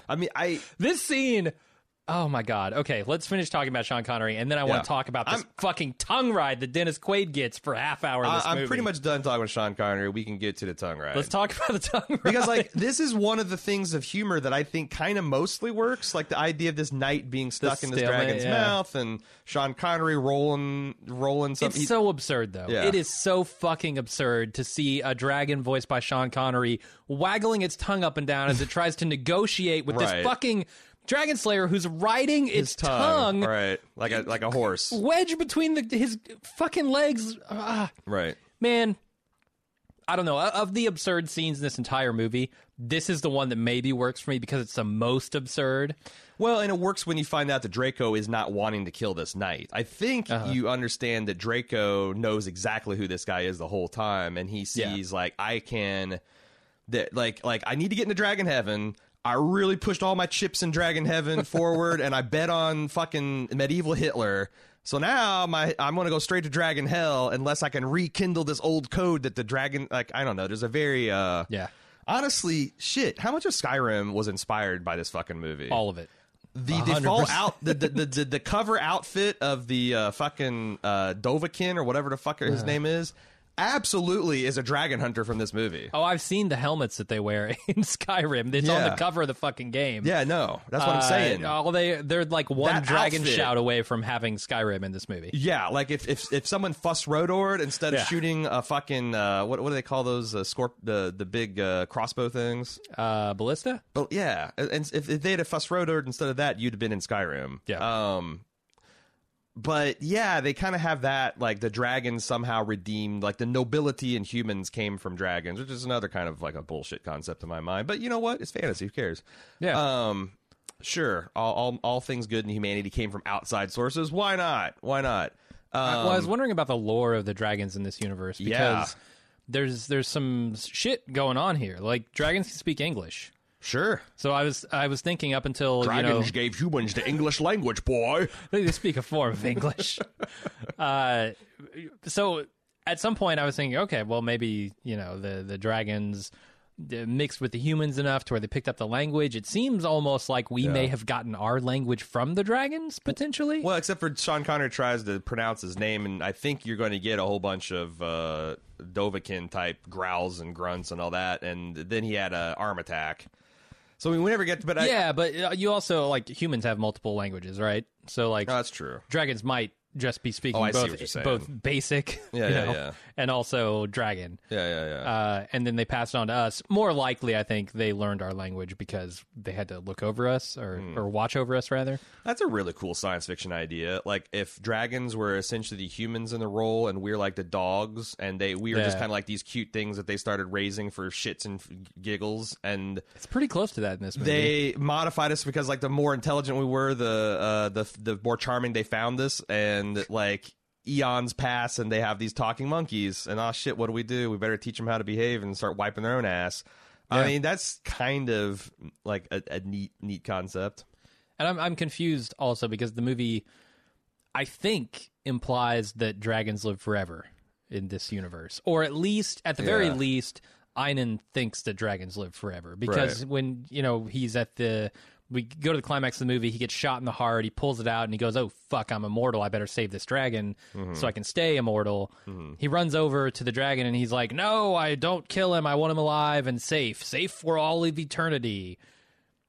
[0.09, 1.53] I mean, I This scene.
[2.07, 2.75] Oh my god.
[2.75, 4.69] Okay, let's finish talking about Sean Connery, and then I Yeah.
[4.69, 7.81] want to talk about this I'm- fucking tongue ride that Dennis Quaid gets for a
[7.81, 8.27] half hour.
[8.27, 8.67] I, I'm movie.
[8.69, 10.11] pretty much done talking with Sean Connery.
[10.11, 11.17] We can get to the tongue ride.
[11.17, 14.05] Let's talk about the tongue ride because like this is one of the things of
[14.05, 16.15] humor that I think kind of mostly works.
[16.15, 18.51] Like the idea of this knight being stuck in this dragon's yeah.
[18.51, 21.81] mouth and Sean Connery rolling rolling something.
[21.81, 22.67] It's so absurd, though.
[22.69, 22.85] Yeah.
[22.85, 27.77] It is so fucking absurd to see a dragon voiced by Sean Connery waggling its
[27.77, 30.17] tongue up and down as it tries to negotiate with Right.
[30.17, 30.67] this fucking
[31.07, 33.81] dragon slayer who's riding its his tongue, tongue, right?
[33.97, 36.19] Like a like a horse, wedge between the, his
[36.57, 37.37] fucking legs.
[37.51, 38.37] Ah, right?
[38.61, 38.97] man,
[40.09, 40.39] I don't know.
[40.39, 44.21] Of the absurd scenes in this entire movie, this is the one that maybe works
[44.21, 45.95] for me because it's the most absurd.
[46.37, 49.15] Well, and it works when you find out that Draco is not wanting to kill
[49.15, 49.71] this knight.
[49.73, 50.51] I think Uh-huh.
[50.51, 54.67] you understand that Draco knows exactly who this guy is the whole time, and he
[54.75, 54.93] Yeah.
[54.95, 56.19] sees like I can,
[56.89, 58.97] that like like I need to get into Dragon Heaven.
[59.25, 63.49] I really pushed all my chips in Dragon Heaven forward, and I bet on fucking
[63.53, 64.51] medieval Hitler.
[64.83, 68.61] So now my I'm gonna go straight to Dragon Hell unless I can rekindle this
[68.61, 70.47] old code that the dragon like I don't know.
[70.47, 71.69] There's a very uh Yeah.
[72.07, 73.19] honestly shit.
[73.19, 75.71] How much of Skyrim was inspired by this fucking movie?
[75.71, 76.11] All of it.
[76.55, 76.97] the 100%.
[76.99, 81.77] default out the the, the the the cover outfit of the uh, fucking uh, Dovahkiin
[81.77, 83.15] or whatever the fuck his name is
[83.59, 85.91] absolutely is a dragon hunter from this movie.
[85.93, 88.53] Oh, I've seen the helmets that they wear in Skyrim.
[88.55, 90.03] It's on the cover of the fucking game.
[90.07, 91.45] Yeah, no, that's what I'm Uh, saying.
[91.45, 93.35] oh, they they're like one That dragon outfit.
[93.37, 95.31] shout away from having Skyrim in this movie.
[95.33, 98.07] yeah, like if if if someone Fus Ro Dah'd instead of Yeah.
[98.07, 101.61] shooting a fucking uh, what what do they call those uh, scorp the the big
[101.61, 102.79] uh, crossbow things?
[102.97, 103.83] Uh, Ballista.
[103.95, 106.73] But yeah, and if, if they had a Fus Ro Dah instead of that, you'd
[106.75, 107.61] have been in Skyrim.
[107.67, 108.17] Yeah.
[108.17, 108.41] Um,
[109.57, 114.17] but yeah, they kind of have that like the dragons somehow redeemed, like the nobility
[114.17, 117.49] in humans came from dragons, which is another kind of like a bullshit concept in
[117.49, 117.87] my mind.
[117.87, 118.41] But you know what?
[118.41, 118.87] It's fantasy.
[118.87, 119.23] Who cares?
[119.61, 120.09] Yeah.
[120.09, 120.33] Um,
[120.83, 121.31] sure.
[121.37, 124.11] All all, all things good in humanity came from outside sources.
[124.11, 124.75] Why not?
[124.81, 125.33] Why not?
[125.73, 128.51] Um, well, I was wondering about the lore of the dragons in this universe because
[128.51, 128.87] Yeah.
[129.49, 131.79] there's there's some shit going on here.
[131.79, 133.33] Like dragons can speak English.
[133.65, 134.03] Sure.
[134.17, 137.85] So I was I was thinking up until Dragons you gave humans the English language,
[137.85, 138.29] boy.
[138.51, 139.99] they speak a form of English.
[140.79, 141.31] uh,
[142.05, 142.45] so
[142.87, 146.31] at some point I was thinking, okay, well maybe you know the the dragons
[146.93, 149.37] uh, mixed with the humans enough to where they picked up the language.
[149.37, 153.61] It seems almost like we may have gotten our language from the dragons potentially.
[153.61, 156.91] Well, except for Sean Connery tries to pronounce his name, and I think you're going
[156.91, 161.43] to get a whole bunch of uh, Dovahkiin type growls and grunts and all that,
[161.43, 163.27] and then he had a arm attack.
[163.99, 166.79] So we never get to, but I, yeah, but uh, you also like humans have
[166.79, 167.85] multiple languages, right?
[168.09, 169.01] So like No, that's true.
[169.09, 171.25] dragons might just be speaking Oh, I see both what you're saying.
[171.25, 172.91] both basic, Yeah, you yeah, know, yeah.
[173.17, 174.39] and also dragon.
[174.51, 175.11] Yeah, yeah, yeah.
[175.11, 176.63] Uh, and then they passed it on to us.
[176.69, 180.57] More likely, I think they learned our language because they had to look over us
[180.57, 180.99] or, Hmm.
[180.99, 182.01] or watch over us, rather.
[182.25, 184.01] That's a really cool science fiction idea.
[184.05, 188.17] Like if dragons were essentially the humans in the role, and we're like the dogs,
[188.19, 189.01] and they we were just Yeah.
[189.01, 191.69] kind of like these cute things that they started raising for shits and f-
[192.01, 194.31] giggles, and It's pretty close to that in this movie.
[194.31, 198.37] they modified us because like the more intelligent we were, the uh, the the more
[198.37, 199.41] charming they found us,
[199.85, 200.53] and like
[200.87, 204.31] eons pass, and they have these talking monkeys, and oh shit, what do we do?
[204.31, 206.65] We better teach them how to behave and start wiping their own ass.
[207.11, 208.73] I mean, that's kind of
[209.05, 210.85] like a, a neat neat concept.
[211.39, 213.45] And I'm I'm confused also because the movie,
[214.35, 217.27] I think, implies that dragons live forever
[217.71, 220.41] in this universe, or at least, at the very least,
[220.77, 223.29] Einon thinks that dragons live forever because Right.
[223.29, 224.91] when you know he's at the.
[225.35, 226.51] We go to the climax of the movie.
[226.51, 227.45] He gets shot in the heart.
[227.45, 229.43] He pulls it out and he goes, "Oh fuck, I'm immortal.
[229.43, 230.95] I better save this dragon mm-hmm.
[230.95, 232.55] so I can stay immortal." Mm-hmm.
[232.59, 235.67] He runs over to the dragon and he's like, "No, I don't kill him.
[235.67, 238.79] I want him alive and safe, safe for all of eternity."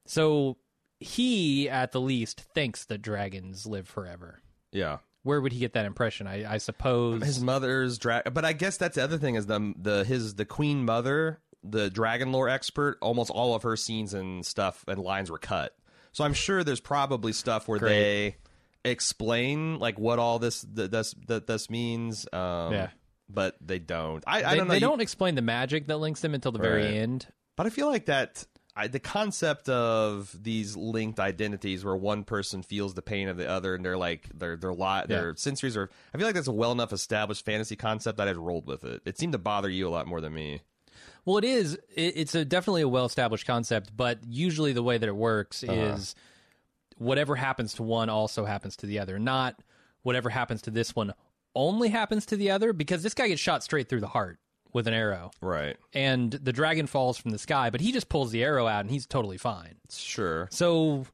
[0.06, 0.56] So
[0.98, 4.40] he, at the least, thinks that dragons live forever.
[4.72, 4.98] Yeah.
[5.22, 6.26] Where would he get that impression?
[6.26, 7.24] I, I suppose.
[7.24, 10.44] his mother's drag but i guess that's the other thing is the the his the
[10.44, 15.30] queen mother the dragon lore expert almost all of her scenes and stuff and lines
[15.30, 15.74] were cut
[16.12, 18.36] so i'm sure there's probably stuff where they
[18.84, 22.88] explain like what all this th- this that this means um Yeah.
[23.28, 26.20] but they don't i, I they, don't know they don't explain the magic that links
[26.20, 27.26] them until the very end.
[27.56, 28.44] but i feel like that
[28.78, 33.48] I, the concept of these linked identities where one person feels the pain of the
[33.48, 35.32] other and they're like their their lot their Yeah.
[35.32, 38.66] sensories are I feel like that's a well enough established fantasy concept that I'd rolled
[38.66, 39.00] with it.
[39.06, 40.60] It seemed to bother you a lot more than me.
[41.26, 41.74] Well, it is.
[41.94, 45.74] It, it's a definitely a well-established concept, but usually the way that it works Uh-huh.
[45.74, 46.14] is
[46.96, 49.18] whatever happens to one also happens to the other.
[49.18, 49.60] Not
[50.02, 51.12] whatever happens to this one
[51.54, 54.38] only happens to the other, because this guy gets shot straight through the heart
[54.72, 55.76] with an arrow, Right.
[55.94, 58.90] and the dragon falls from the sky, but he just pulls the arrow out and
[58.90, 59.76] he's totally fine.
[59.90, 60.48] Sure.
[60.50, 61.06] So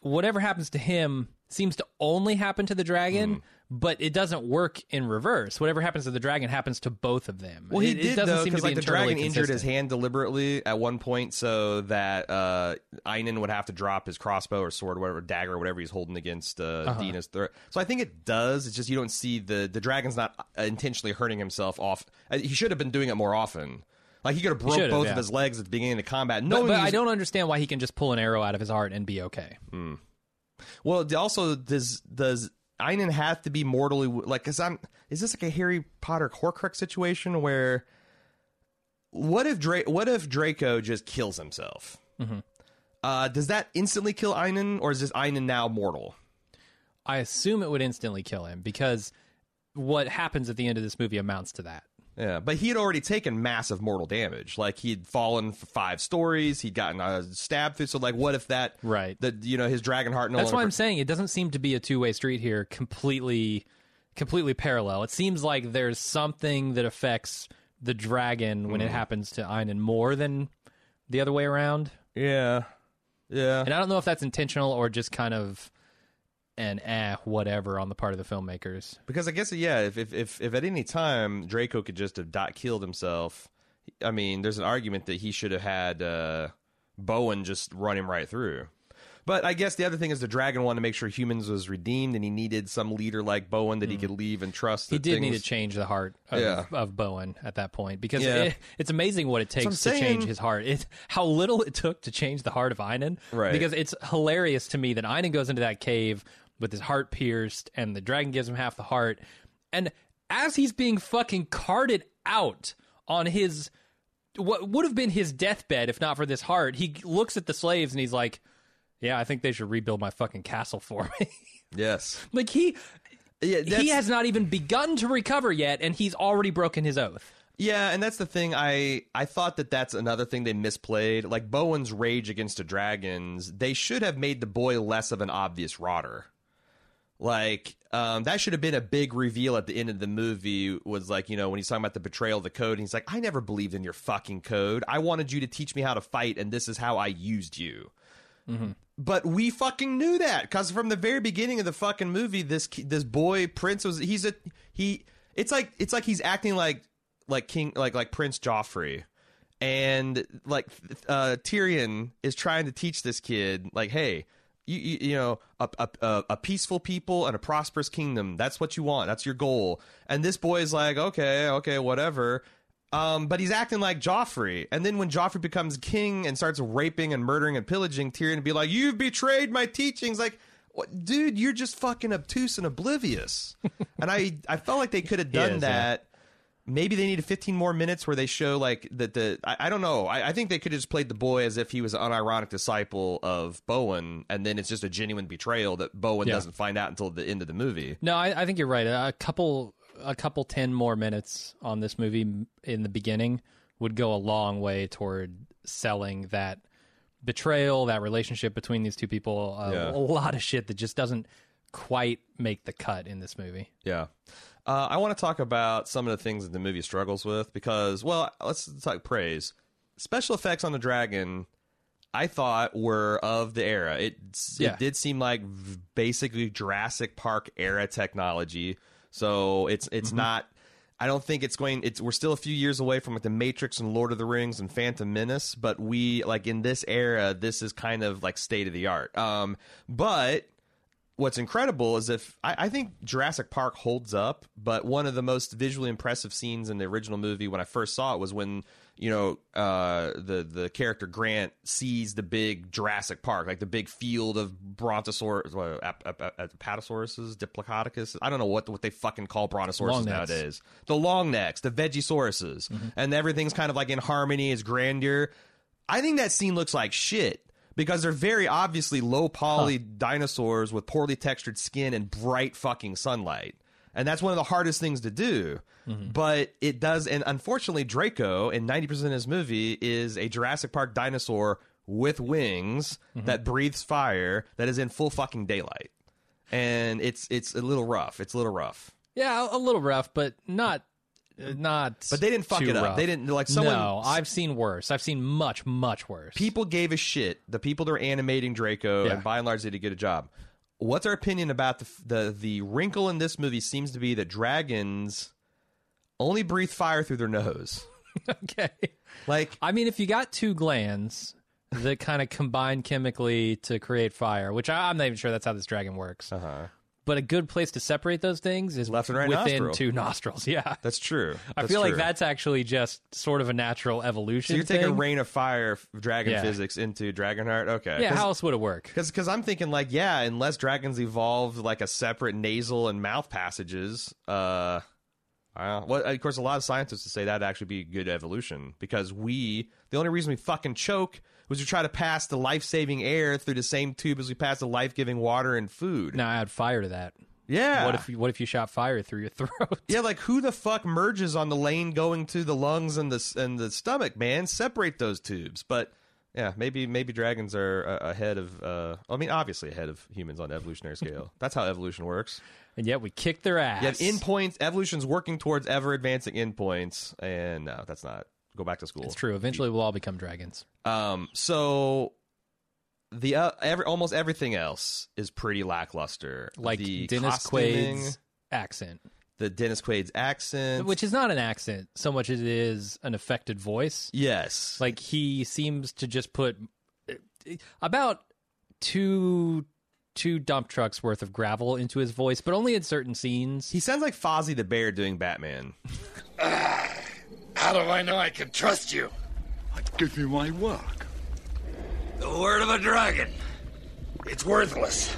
[0.00, 3.40] whatever happens to him seems to only happen to the dragon, Hmm.
[3.72, 5.60] But it doesn't work in reverse.
[5.60, 7.68] Whatever happens to the dragon happens to both of them.
[7.70, 10.66] Well, he it, it did doesn't though, because like the dragon injured his hand deliberately
[10.66, 12.74] at one point, so that uh,
[13.06, 15.90] Einon would have to drop his crossbow or sword, or whatever dagger, or whatever he's
[15.90, 17.00] holding against uh, Uh-huh.
[17.00, 17.52] Dina's throat.
[17.70, 18.66] So I think it does.
[18.66, 22.04] It's just you don't see the the dragon's not uh, intentionally hurting himself off.
[22.28, 23.84] Uh, He should have been doing it more often.
[24.24, 25.12] Like he could have broke both yeah.
[25.12, 26.46] of his legs at the beginning of the combat.
[26.46, 28.68] But, but I don't understand why he can just pull an arrow out of his
[28.68, 29.58] heart and be okay.
[30.84, 32.50] Well, also does does
[32.80, 34.42] Einon have to be mortally like?
[34.42, 37.84] Because I'm is this like a Harry Potter Horcrux situation where
[39.10, 41.98] what if Dra- what if Draco just kills himself?
[42.20, 42.40] Mm-hmm.
[43.02, 46.14] Uh, does that instantly kill Einon, or is this Einon now mortal?
[47.06, 49.12] I assume it would instantly kill him because
[49.74, 51.84] what happens at the end of this movie amounts to that.
[52.20, 54.58] Yeah, but he had already taken massive mortal damage.
[54.58, 57.86] Like he'd fallen for five stories, he'd gotten uh, stabbed through.
[57.86, 58.76] So, like, what if that?
[58.82, 59.18] Right.
[59.22, 60.60] That you know his dragon heart no That's why.
[60.60, 63.64] I'm saying it doesn't seem to be a two way street here, completely,
[64.16, 65.02] completely parallel.
[65.02, 67.48] It seems like there's something that affects
[67.80, 70.50] the dragon when it happens to Einon more than
[71.08, 71.90] the other way around.
[72.14, 72.64] yeah,
[73.30, 73.60] yeah.
[73.60, 75.70] And I don't know if that's intentional or just kind of
[76.60, 78.98] an eh, whatever on the part of the filmmakers.
[79.06, 82.30] Because I guess yeah, if if if, if at any time Draco could just have
[82.30, 83.48] dot killed himself,
[84.02, 86.48] I mean, there's an argument that he should have had uh,
[86.98, 88.66] Bowen just run him right through.
[89.26, 91.68] But I guess the other thing is the dragon wanted to make sure humans was
[91.68, 94.88] redeemed, and he needed some leader like Bowen that he could leave and trust.
[94.88, 94.94] Hmm.
[94.96, 96.64] He did need to change the heart of, Yeah.
[96.72, 98.44] of Bowen at that point because Yeah.
[98.44, 100.64] it, it's amazing what it takes to change his heart.
[100.64, 103.18] It, how little it took to change the heart of Einon.
[103.30, 103.52] Right.
[103.52, 106.24] Because it's hilarious to me that Einon goes into that cave
[106.60, 109.20] with his heart pierced and the dragon gives him half the heart.
[109.72, 109.90] And
[110.28, 112.74] as he's being fucking carted out
[113.08, 113.70] on his
[114.36, 117.54] what would have been his deathbed if not for this heart, he looks at the
[117.54, 118.40] slaves and he's like,
[119.00, 121.28] Yeah, I think they should rebuild my fucking castle for me.
[121.76, 122.76] Yes, like he
[123.40, 127.32] yeah, he has not even begun to recover yet, and he's already broken his oath.
[127.58, 128.54] Yeah, and that's the thing.
[128.54, 131.30] I I thought that that's another thing they misplayed.
[131.30, 135.30] Like Bowen's rage against the dragons, they should have made the boy less of an
[135.30, 136.24] obvious rotter.
[137.20, 140.78] Like um, that should have been a big reveal at the end of the movie.
[140.84, 142.94] Was like you know when he's talking about the betrayal of the code, and he's
[142.94, 144.84] like, I never believed in your fucking code.
[144.88, 147.58] I wanted you to teach me how to fight, and this is how I used
[147.58, 147.90] you.
[148.96, 152.66] But we fucking knew that because from the very beginning of the fucking movie, this
[152.68, 154.34] this boy Prince was he's a
[154.72, 155.04] he.
[155.34, 156.84] It's like it's like he's acting like
[157.28, 159.04] like King like like Prince Joffrey,
[159.60, 160.66] and like
[161.06, 164.24] uh, Tyrion is trying to teach this kid like, hey.
[164.66, 168.76] You, you, you know a, a a- peaceful people and a prosperous kingdom that's what
[168.76, 172.44] you want that's your goal and this boy is like okay okay whatever
[172.92, 174.66] um, but he's acting like Joffrey.
[174.72, 178.44] And then when Joffrey becomes king and starts raping and murdering and pillaging, Tyrion would
[178.44, 180.38] be like, "You've betrayed my teachings." Like,
[180.72, 183.54] what, dude, you're just fucking obtuse and oblivious.
[184.00, 186.06] and I, I felt like they could have done is, that.
[186.70, 189.80] Maybe they needed 15 more minutes where they show like that the I, I don't
[189.80, 190.06] know.
[190.06, 192.00] I, I think they could have just played the boy as if he was an
[192.00, 196.34] unironic disciple of Bowen, and then it's just a genuine betrayal that Bowen Yeah.
[196.34, 197.96] doesn't find out until the end of the movie.
[198.00, 198.86] No, I, I think you're right.
[198.86, 202.26] A couple, a couple ten more minutes on this movie
[202.64, 203.40] in the beginning
[203.80, 206.60] would go a long way toward selling that
[207.24, 209.56] betrayal, that relationship between these two people.
[209.60, 209.90] Uh, Yeah.
[209.90, 211.26] A lot of shit that just doesn't
[211.72, 213.70] quite make the cut in this movie.
[213.84, 214.06] Yeah.
[214.66, 217.52] Uh, I want to talk about some of the things that the movie struggles with
[217.52, 219.52] because, well, let's talk praise.
[219.96, 221.46] Special effects on the dragon,
[222.12, 223.96] I thought were of the era.
[223.98, 224.16] It
[224.58, 224.72] Yeah.
[224.72, 225.42] it did seem like
[225.94, 228.76] basically Jurassic Park era technology.
[229.10, 230.46] So it's it's not.
[231.02, 231.80] I don't think it's going.
[231.82, 234.26] It's we're still a few years away from like the Matrix and Lord of the
[234.26, 238.36] Rings and Phantom Menace, but we like in this era, this is kind of like
[238.36, 239.16] state of the art.
[239.16, 239.56] Um,
[239.88, 240.46] but
[241.20, 245.22] what's incredible is if I, I think Jurassic Park holds up, but one of the
[245.22, 248.64] most visually impressive scenes in the original movie when I first saw it was when
[248.96, 253.88] you know uh, the the character Grant sees the big Jurassic Park, like the big
[253.88, 258.16] field of brontosaurus, well, ap- ap- ap- apatosauruses, diplodocus.
[258.22, 260.30] I don't know what what they fucking call brontosauruses necks.
[260.30, 260.62] nowadays.
[260.86, 265.30] The long necks, the vegisauruses, and everything's kind of like in harmony, is grandeur.
[265.88, 267.44] I think that scene looks like shit
[267.80, 273.54] because they're very obviously low poly dinosaurs with poorly textured skin and bright fucking sunlight.
[273.94, 275.60] And that's one of the hardest things to do.
[275.88, 276.10] Mm-hmm.
[276.10, 280.92] But it does, and unfortunately, Draco in 90% of his movie is a Jurassic Park
[280.92, 283.24] dinosaur with wings mm-hmm.
[283.24, 285.90] that breathes fire that is in full fucking daylight.
[286.52, 288.20] And it's it's a little rough.
[288.20, 288.90] It's a little rough.
[289.14, 290.84] Yeah, a little rough, but not.
[291.56, 292.84] Not, But they didn't fuck it up.
[292.84, 292.96] rough.
[292.96, 294.90] They didn't- like, someone- No, I've seen worse.
[294.90, 296.34] I've seen much, much worse.
[296.36, 297.40] people gave a shit.
[297.48, 299.14] The people that are animating Draco, Yeah.
[299.14, 300.28] and by and large, they did get a good job.
[300.78, 303.60] What's our opinion about the the the wrinkle in this movie?
[303.60, 305.32] Seems to be that dragons
[306.18, 307.84] only breathe fire through their nose.
[308.44, 308.70] okay.
[309.26, 311.34] Like I mean, if you got two glands
[311.70, 315.44] that kind of combine chemically to create fire, which I, I'm not even sure that's
[315.44, 316.32] how this dragon works.
[316.32, 316.66] Uh-huh.
[317.10, 319.74] But a good place to separate those things is Left and right within nostril.
[319.74, 320.46] two nostrils.
[320.50, 321.34] Yeah, that's true.
[321.56, 324.52] I That's feel like that's actually just sort of a natural evolution.
[324.52, 326.42] So you're taking rain of fire dragon Yeah.
[326.42, 327.66] physics into Dragonheart.
[327.68, 327.98] Okay.
[328.02, 328.84] Yeah, how else would it work?
[328.84, 333.28] Because because I'm thinking like yeah, unless dragons evolved like a separate nasal and mouth
[333.28, 334.78] passages, uh,
[335.56, 338.74] uh, well, of course, a lot of scientists would say that'd actually be good evolution
[338.78, 342.62] because we the only reason we fucking choke was to try to pass the life
[342.62, 346.14] saving air through the same tube as we pass the life giving water and food.
[346.14, 347.12] Now add fire to that.
[347.46, 347.84] Yeah.
[347.86, 349.80] What if you, what if you shot fire through your throat?
[349.88, 353.34] Yeah, like who the fuck merges on the lane going to the lungs and the
[353.36, 354.46] and the stomach, man?
[354.46, 355.64] Separate those tubes.
[355.64, 355.92] But
[356.32, 358.62] yeah, maybe maybe dragons are uh, ahead of.
[358.62, 361.32] Uh, I mean, obviously ahead of humans on evolutionary scale.
[361.40, 362.40] That's how evolution works.
[362.76, 363.82] and yet we kick their ass.
[363.82, 364.56] You have endpoints.
[364.60, 368.28] Evolution's working towards ever advancing endpoints, and no, that's not.
[368.60, 369.04] Go back to school.
[369.04, 369.34] It's true.
[369.34, 370.66] Eventually, we'll all become dragons.
[370.84, 372.12] Um, so
[373.10, 376.50] the uh, every almost everything else is pretty lackluster.
[376.58, 378.18] Like the Dennis costuming, Quaid's
[378.52, 379.00] accent,
[379.38, 383.14] the Dennis Quaid's accent, which is not an accent so much as it is an
[383.14, 384.10] affected voice.
[384.12, 386.58] yes, Like he seems to just put
[387.80, 388.20] about
[388.82, 389.64] two
[390.14, 393.70] two dump trucks worth of gravel into his voice, but only in certain scenes.
[393.70, 395.72] He sounds like Fozzie the Bear doing Batman.
[397.60, 399.10] How do I know I can trust you?
[399.76, 401.06] I give you my work.
[402.18, 403.28] The word of a dragon.
[404.26, 405.14] It's worthless.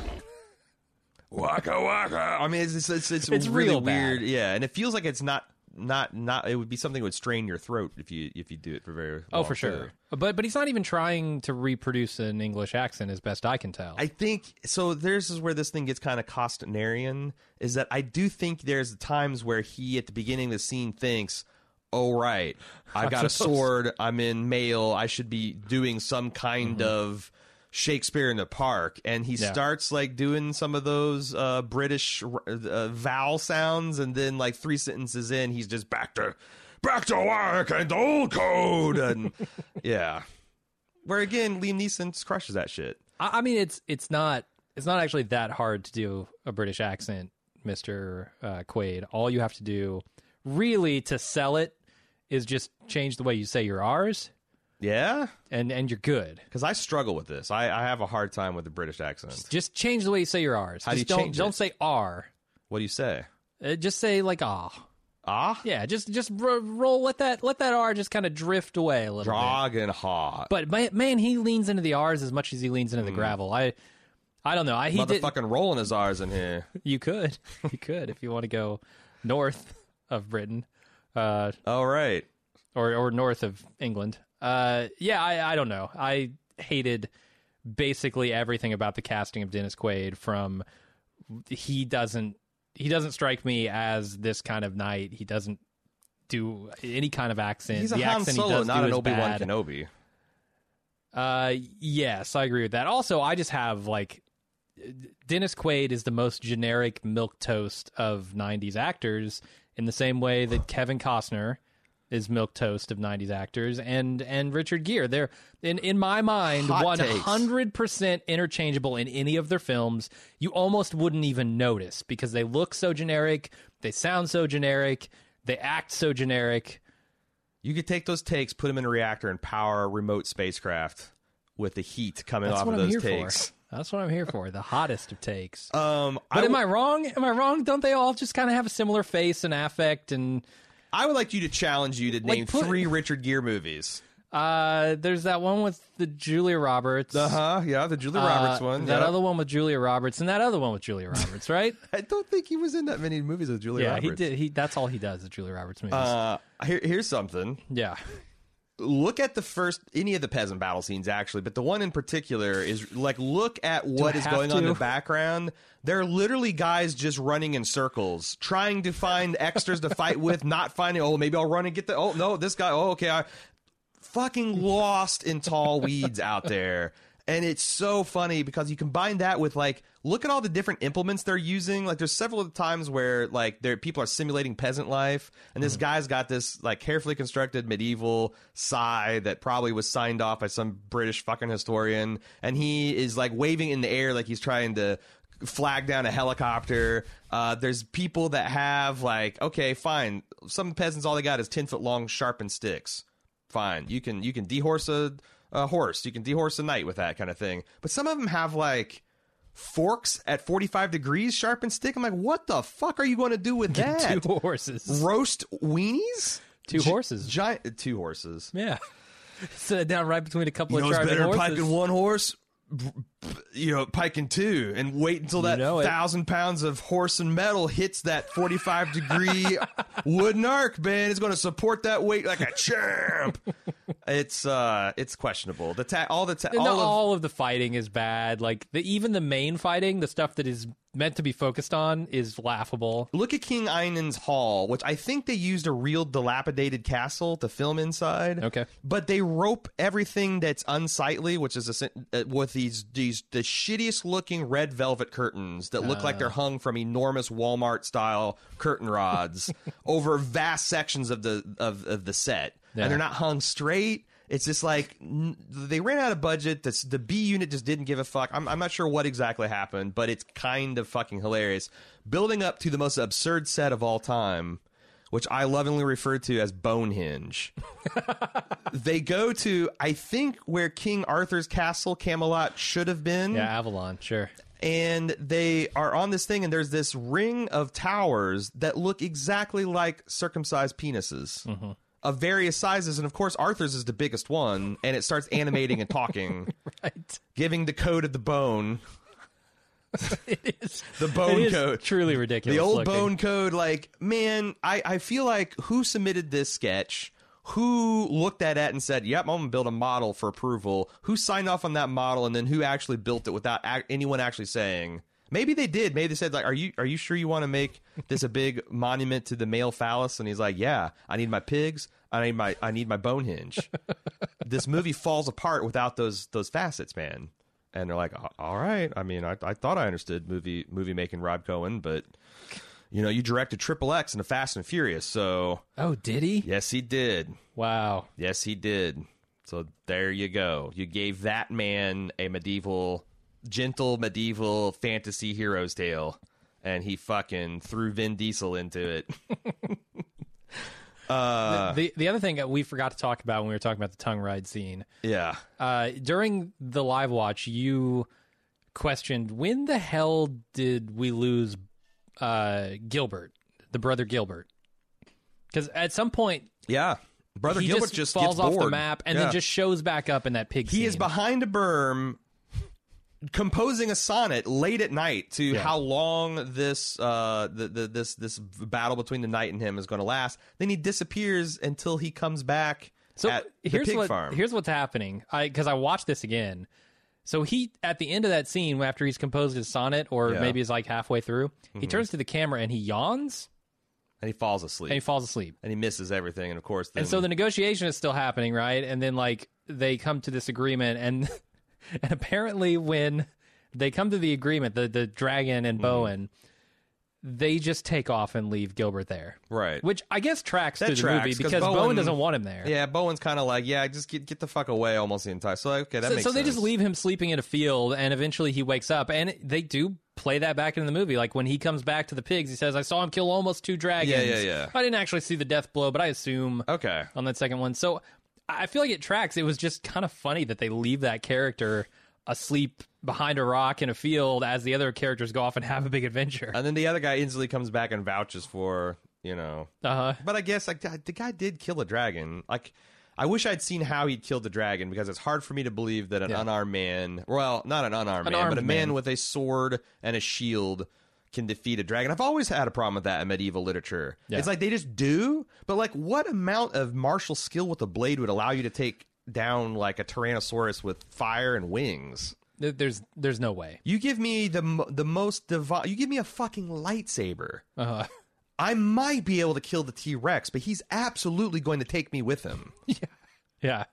[1.30, 2.38] Waka waka.
[2.40, 4.08] I mean, it's it's it's, it's, It's really real bad.
[4.18, 4.22] weird.
[4.22, 5.44] Yeah, and it feels like it's not
[5.74, 6.48] not not.
[6.50, 8.84] It would be something that would strain your throat if you if you do it
[8.84, 9.22] for very.
[9.32, 9.84] Oh, for sure.
[10.10, 10.16] too.
[10.16, 13.70] But but he's not even trying to reproduce an English accent, as best I can
[13.70, 13.94] tell.
[13.96, 14.94] I think so.
[14.94, 17.34] This is where this thing gets kind of Costnerian.
[17.60, 20.92] Is that I do think there's times where he at the beginning of the scene
[20.92, 21.44] thinks,
[21.92, 22.56] "Oh right,
[22.94, 23.90] I've got a sword.
[23.98, 24.92] I'm in mail.
[24.92, 26.88] I should be doing some kind Mm-hmm.
[26.88, 27.30] of
[27.70, 29.50] Shakespeare in the Park, and he Yeah.
[29.52, 34.76] starts like doing some of those uh, British uh, vowel sounds, and then like three
[34.76, 36.34] sentences in, he's just back to
[36.82, 39.32] back to work and the old code, and
[39.82, 40.22] yeah.
[41.04, 43.00] Where again, Liam Neeson crushes that shit.
[43.18, 44.44] I, I mean, it's it's not
[44.76, 47.30] it's not actually that hard to do a British accent,
[47.64, 49.04] Mister uh, Quaid.
[49.12, 50.02] All you have to do,
[50.44, 51.74] really, to sell it,
[52.32, 54.30] is just change the way you say your R's,
[54.80, 56.40] Yeah, and and you're good.
[56.44, 57.50] because I struggle with this.
[57.50, 59.44] I, I have a hard time with the British accent.
[59.50, 60.84] Just change the way you say your R's.
[60.84, 61.54] How do Just you don't change don't it?
[61.54, 62.26] say R.
[62.68, 63.24] What do you say?
[63.62, 64.70] Uh, just say like ah.
[65.24, 67.00] Ah, Yeah, just just ro- roll.
[67.02, 69.38] Let that let that R just kind of drift away a little bit.
[69.38, 70.48] Drog and hot.
[70.50, 73.12] But man, man, he leans into the R's as much as he leans into the
[73.12, 73.52] gravel.
[73.52, 73.74] I,
[74.44, 74.74] I don't know.
[74.76, 75.22] I he did.
[75.22, 76.66] Motherfucking rolling his R's in here.
[76.82, 77.38] You could,
[77.70, 78.80] you could if you want to go
[79.22, 79.74] north
[80.10, 80.64] of Britain,
[81.14, 82.24] uh, All right.
[82.74, 84.18] or or north of England.
[84.40, 85.90] Uh, yeah, I I don't know.
[85.96, 87.08] I hated
[87.76, 90.16] basically everything about the casting of Dennis Quaid.
[90.16, 90.64] From
[91.48, 92.36] he doesn't
[92.74, 95.12] he doesn't strike me as this kind of knight.
[95.12, 95.58] He doesn't
[96.28, 97.80] do any kind of accent.
[97.80, 99.38] He's a the Han accent Solo, he does not do an Obi Wan.
[99.38, 99.86] Kenobi.
[101.14, 102.86] Uh, yes, I agree with that.
[102.86, 104.22] Also, I just have like
[105.26, 109.42] Dennis Quaid is the most generic milk toast of '90s actors,
[109.76, 111.58] in the same way that Kevin Costner
[112.10, 115.06] is milk toast of '90s actors, and and Richard Gere.
[115.06, 115.30] They're
[115.62, 120.10] in in my mind Hot hundred percent interchangeable in any of their films.
[120.38, 123.50] You almost wouldn't even notice because they look so generic,
[123.80, 125.08] they sound so generic,
[125.44, 126.80] they act so generic.
[127.62, 131.12] You could take those takes, put them in a reactor, and power a remote spacecraft
[131.56, 133.48] with the heat coming That's off of those takes.
[133.48, 133.54] for.
[133.72, 134.50] That's what I'm here for.
[134.50, 135.72] The hottest of takes.
[135.74, 137.06] Um, But I, am I wrong?
[137.06, 137.64] Am I wrong?
[137.64, 140.12] Don't they all just kind of have a similar face and affect?
[140.12, 140.42] And
[140.92, 144.02] I would like you to challenge you to Like, name put- three Richard Gere movies.
[144.30, 147.14] uh, there's that one with the Julia Roberts.
[147.16, 147.62] Uh huh.
[147.64, 148.84] Yeah, the Julia Uh, Roberts one.
[148.86, 149.06] That yeah.
[149.08, 151.74] other one with Julia Roberts, and that other one with Julia Roberts, right?
[151.94, 154.04] I don't think he was in that many movies with Julia Roberts.
[154.04, 154.20] yeah, Roberts.
[154.20, 154.38] he did.
[154.38, 155.94] He that's all he does is Julia Roberts movies.
[155.94, 157.58] Uh, here, here's something.
[157.70, 157.96] yeah,
[158.78, 161.90] look at the first any of the peasant battle scenes actually but the one in
[161.90, 165.52] particular is like look at what is I is have going on in the background.
[165.84, 170.44] There are literally guys just running in circles trying to find extras to fight with
[170.44, 173.10] not finding oh maybe i'll run and get the oh no this guy oh okay
[173.10, 173.24] i
[174.00, 176.92] fucking lost in tall weeds out there
[177.28, 180.82] and it's so funny because you combine that with like look at all the different
[180.82, 185.30] implements they're using like there's several times where like there people are simulating peasant life
[185.54, 190.40] and this guy's got this like carefully constructed medieval sigh that probably was signed off
[190.40, 194.40] by some british fucking historian and he is like waving in the air like he's
[194.40, 194.98] trying to
[195.44, 197.04] flag down a helicopter.
[197.30, 200.22] Uh, there's people that have like, okay, fine.
[200.46, 203.04] Some peasants all they got is ten foot long sharpened sticks.
[203.48, 205.14] Fine, you can you can dehorse a,
[205.52, 206.04] a horse.
[206.04, 207.62] You can dehorse a knight with that kind of thing.
[207.80, 209.02] But some of them have like
[209.52, 211.94] forks at 45 degrees sharpened stick.
[211.96, 214.22] I'm like, what the fuck are you going to do with that?
[214.22, 215.00] two horses.
[215.04, 216.40] Roast weenies?
[216.66, 217.26] Two Gi- horses.
[217.26, 218.50] Giant two horses.
[218.54, 218.78] Yeah,
[219.56, 221.64] sit it down right between a couple You know, of it's charging better than horses.
[221.64, 222.36] one horse.
[222.74, 223.02] b- b-
[223.52, 227.66] You know, piking two, and wait until that know thousand pounds of horse and metal
[227.68, 229.58] hits that forty-five degree
[230.04, 231.10] wooden arc, man.
[231.10, 233.38] It's going to support that weight like a champ.
[234.06, 235.74] It's uh, it's questionable.
[235.74, 238.40] The ta- all the ta- all of, all of the fighting is bad.
[238.40, 242.06] Like the, even the main fighting, the stuff that is meant to be focused on,
[242.10, 243.08] is laughable.
[243.12, 247.48] Look at King Einon's Hall, which I think they used a real dilapidated castle to
[247.48, 248.42] film inside.
[248.44, 248.66] Okay.
[248.84, 254.04] but they rope everything that's unsightly, which is a, uh, with these these the shittiest
[254.04, 256.30] looking red velvet curtains that look like they're Ah.
[256.30, 259.52] hung from enormous Walmart style curtain rods
[259.86, 262.84] over vast sections of the of, of the set, Yeah.
[262.84, 264.06] and they're not hung straight.
[264.28, 266.62] It's just like n- they ran out of budget.
[266.62, 268.30] This, the B unit just didn't give a fuck.
[268.32, 271.68] I'm, I'm not sure what exactly happened, but it's kind of fucking hilarious.
[272.08, 274.58] Building up to the most absurd set of all time,
[275.12, 277.52] which I lovingly refer to as Bonehenge.
[278.72, 283.98] they go to, I think, where King Arthur's castle, Camelot, should have been Yeah, Avalon,
[284.00, 284.30] sure.
[284.62, 289.64] and they are on this thing and there's this ring of towers that look exactly
[289.64, 291.72] like circumcised penises Mm-hmm.
[292.02, 295.80] of various sizes and of course arthur's is the biggest one and it starts animating
[295.80, 296.48] and talking
[296.82, 297.18] Right.
[297.36, 298.80] giving the code of the bone
[300.26, 300.82] It is.
[300.98, 301.80] The bone it is code.
[301.80, 302.56] truly ridiculous.
[302.56, 302.92] the old looking.
[302.94, 307.12] bone code like man I, I feel like who submitted this sketch
[307.44, 310.90] who looked at it and said yep i'm gonna build a model for approval.
[311.02, 314.20] Who signed off on that model and then who actually built it without ac- anyone
[314.20, 315.02] actually saying?
[315.30, 315.94] Maybe they did.
[315.94, 318.28] Maybe they said like are you are you sure you want to make this a
[318.28, 320.20] big monument to the male phallus?
[320.20, 321.88] And he's like yeah i need my pigs.
[322.12, 323.70] I need my i need my Bonehenge.
[324.46, 327.30] This movie falls apart without those those facets man
[327.74, 331.20] and they're like, "All right." I mean, I, I thought I understood movie movie making
[331.20, 332.04] Rob Cohen, but
[332.90, 336.38] you know, you directed Triple X and the Fast and Furious, so Oh, did he?
[336.46, 337.34] yes, he did.
[337.56, 338.06] Wow.
[338.16, 339.04] Yes, he did.
[339.44, 340.72] So there you go.
[340.74, 343.04] You gave that man a medieval,
[343.48, 346.18] gentle medieval fantasy hero's tale,
[346.62, 349.10] and he fucking threw Vin Diesel into it.
[351.12, 353.78] Uh, the the other thing that we forgot to talk about when we were talking
[353.78, 355.36] about the tongue ride scene yeah.
[355.60, 358.06] uh, during the live watch, you
[358.74, 361.56] questioned when the hell did we lose
[362.20, 363.32] uh, Gilbert,
[363.70, 364.48] the brother Gilbert?
[365.48, 366.96] Because at some point, Yeah.
[367.38, 369.24] Brother he Gilbert just, just, falls gets off the map and Yeah.
[369.24, 370.68] then just shows back up in that pig.
[370.68, 372.16] He is behind a berm
[373.30, 375.60] composing a sonnet late at night to Yeah.
[375.62, 379.86] how long this uh the, the this this battle between the knight and him is
[379.86, 383.96] going to last then he disappears until he comes back So at the here's pig
[383.96, 385.22] what farm here's what's happening.
[385.30, 386.66] I because I watched this again.
[387.24, 390.34] So he at the end of that scene after he's composed his sonnet, or Yeah.
[390.34, 390.42] Mm-hmm.
[390.44, 393.48] maybe is like halfway through, he turns to the camera and he yawns
[394.20, 395.56] and he falls asleep and he falls asleep.
[395.62, 398.52] and he misses everything and of course then, And so the negotiation is still happening,
[398.54, 398.82] right?
[398.82, 401.28] And then like they come to this agreement, and
[402.02, 403.26] and apparently when
[403.74, 405.66] they come to the agreement, the the dragon Mm-hmm.
[405.70, 406.28] and Bowen,
[407.24, 410.94] they just take off and leave Gilbert there, right which I guess tracks That through
[410.96, 412.64] the tracks, movie 'cause because Bowen, Bowen- doesn't want him there.
[412.66, 415.54] yeah Bowen's kind of like yeah just get get the fuck away almost the entire
[415.54, 418.12] so okay that so, makes so they just leave him sleeping in a field, and
[418.12, 421.16] eventually he wakes up, and they do play that back in the movie.
[421.16, 423.64] Like when he comes back to the pigs, he says, "I saw him kill almost
[423.64, 424.70] two dragons." Yeah, yeah, yeah.
[424.74, 427.74] I didn't actually see the death blow, but I assume okay on that second one.
[427.74, 428.02] So
[428.48, 429.36] I feel like it tracks.
[429.36, 431.86] It was just kind of funny that they leave that character
[432.26, 435.86] asleep behind a rock in a field as the other characters go off and have
[435.86, 436.52] a big adventure.
[436.54, 440.14] and then the other guy instantly comes back and vouches for you know Uh huh.
[440.24, 442.44] But I guess like the guy did kill a dragon.
[442.48, 442.72] Like
[443.18, 445.70] I wish I'd seen how he'd killed the dragon because it's hard for me to
[445.70, 446.40] believe that an Yeah.
[446.42, 448.92] unarmed man, well, not an unarmed An man, but a man, man.
[448.94, 450.86] with a sword and a shield
[451.32, 452.10] can defeat a dragon.
[452.10, 454.16] I've always had a problem with that in medieval literature.
[454.28, 454.38] Yeah.
[454.38, 458.20] It's like they just do, but like what amount of martial skill with a blade
[458.20, 462.34] would allow you to take down like a tyrannosaurus with fire and wings?
[462.58, 463.80] There's there's no way.
[463.82, 465.88] You give me the the most divine.
[465.88, 467.60] You give me a fucking lightsaber.
[467.76, 468.04] Uh huh.
[468.58, 472.12] I might be able to kill the T Rex, but he's absolutely going to take
[472.12, 472.72] me with him.
[472.86, 472.94] Yeah.
[473.62, 473.84] Yeah.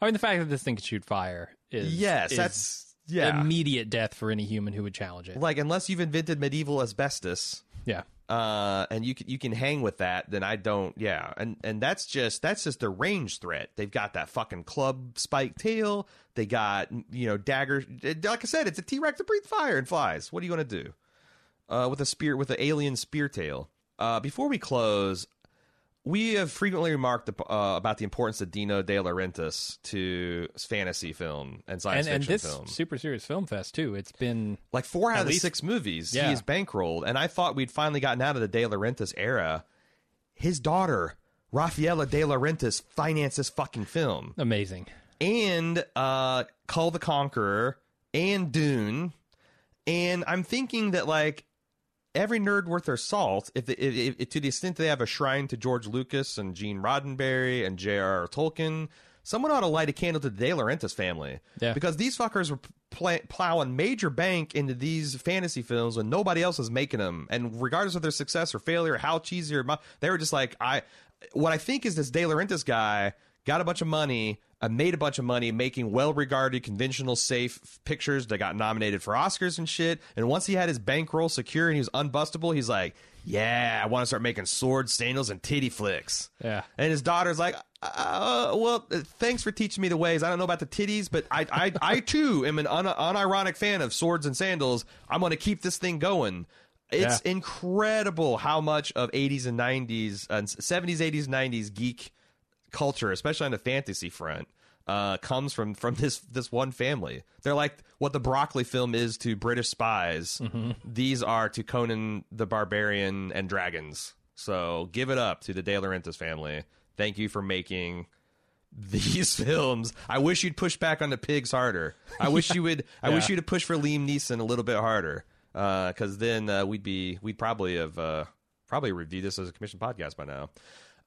[0.00, 3.40] I mean, the fact that this thing can shoot fire is Yes, is that's yeah.
[3.40, 5.38] immediate death for any human who would challenge it.
[5.38, 8.02] like unless you've invented medieval asbestos, Yeah.
[8.28, 10.96] uh, and you can you can hang with that, then I don't.
[10.98, 13.70] Yeah, and and that's just that's just a range threat.
[13.76, 16.08] They've got that fucking club spike tail.
[16.34, 17.84] They got you know dagger.
[18.02, 20.32] Like I said, it's a T Rex that breathes fire and flies.
[20.32, 20.92] What are you gonna do?
[21.68, 23.68] Uh, with a spear with an alien spear tail.
[23.98, 25.26] Uh, before we close,
[26.04, 31.62] we have frequently remarked uh, about the importance of Dino De Laurentiis to fantasy film
[31.66, 32.66] and science And and fiction this film.
[32.66, 33.94] Super Serious Film Fest too.
[33.94, 36.26] It's been Like four out of the least- six movies, Yeah.
[36.28, 39.64] he is bankrolled, and I thought we'd finally gotten out of the De Laurentiis era.
[40.34, 41.14] His daughter,
[41.52, 44.86] Raffaella De Laurentiis, financed this fucking film, amazing.
[45.20, 47.78] and uh, Kull the Conqueror,
[48.12, 49.12] and Dune,
[49.86, 51.44] and I'm thinking that like
[52.14, 55.06] every nerd worth their salt, if, if, if, if to the extent they have a
[55.06, 58.28] shrine to George Lucas and Gene Roddenberry and J.R.R.
[58.28, 58.88] Tolkien,
[59.22, 61.40] someone ought to light a candle to the De Laurentiis family.
[61.60, 61.72] Yeah.
[61.72, 62.60] Because these fuckers were
[62.90, 67.60] pl- plowing major bank into these fantasy films when nobody else was making them, and
[67.60, 69.64] regardless of their success or failure, how cheesy or
[70.00, 70.82] they were just like I.
[71.32, 73.14] What I think is this De Laurentiis guy
[73.46, 77.58] got a bunch of money, uh, made a bunch of money making well-regarded, conventional, safe
[77.84, 80.00] pictures that got nominated for Oscars and shit.
[80.16, 82.94] And once he had his bankroll secure and he was unbustable, he's like,
[83.24, 86.62] "Yeah, I want to start making swords, sandals, and titty flicks." Yeah.
[86.78, 90.22] And his daughter's like, uh, "Well, uh, thanks for teaching me the ways.
[90.22, 93.56] I don't know about the titties, but I, I, I too am an un- unironic
[93.56, 94.84] fan of swords and sandals.
[95.08, 96.46] I'm going to keep this thing going."
[96.92, 97.32] It's Yeah.
[97.32, 102.12] incredible how much of 80s and 90s and 70s, 80s, 90s geek
[102.74, 104.48] culture, especially on the fantasy front,
[104.86, 107.22] uh, comes from from this this one family.
[107.42, 110.42] They're like what the broccoli film is to British spies.
[110.84, 114.14] These are to Conan the Barbarian and dragons.
[114.34, 116.64] So give it up to the De Laurentiis family.
[116.96, 118.06] Thank you for making
[118.76, 119.92] these films.
[120.08, 121.94] I wish you'd push back on the pigs harder.
[122.20, 122.84] I wish you would.
[123.02, 125.24] I wish you'd push for Liam Neeson a little bit harder.
[125.52, 128.24] Because then uh, we'd be we'd probably have uh,
[128.66, 130.50] probably reviewed this as a commission podcast by now.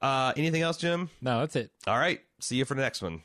[0.00, 1.10] Uh, anything else, Jim?
[1.20, 1.70] No, that's it.
[1.86, 2.20] All right.
[2.40, 3.22] See you for the next one.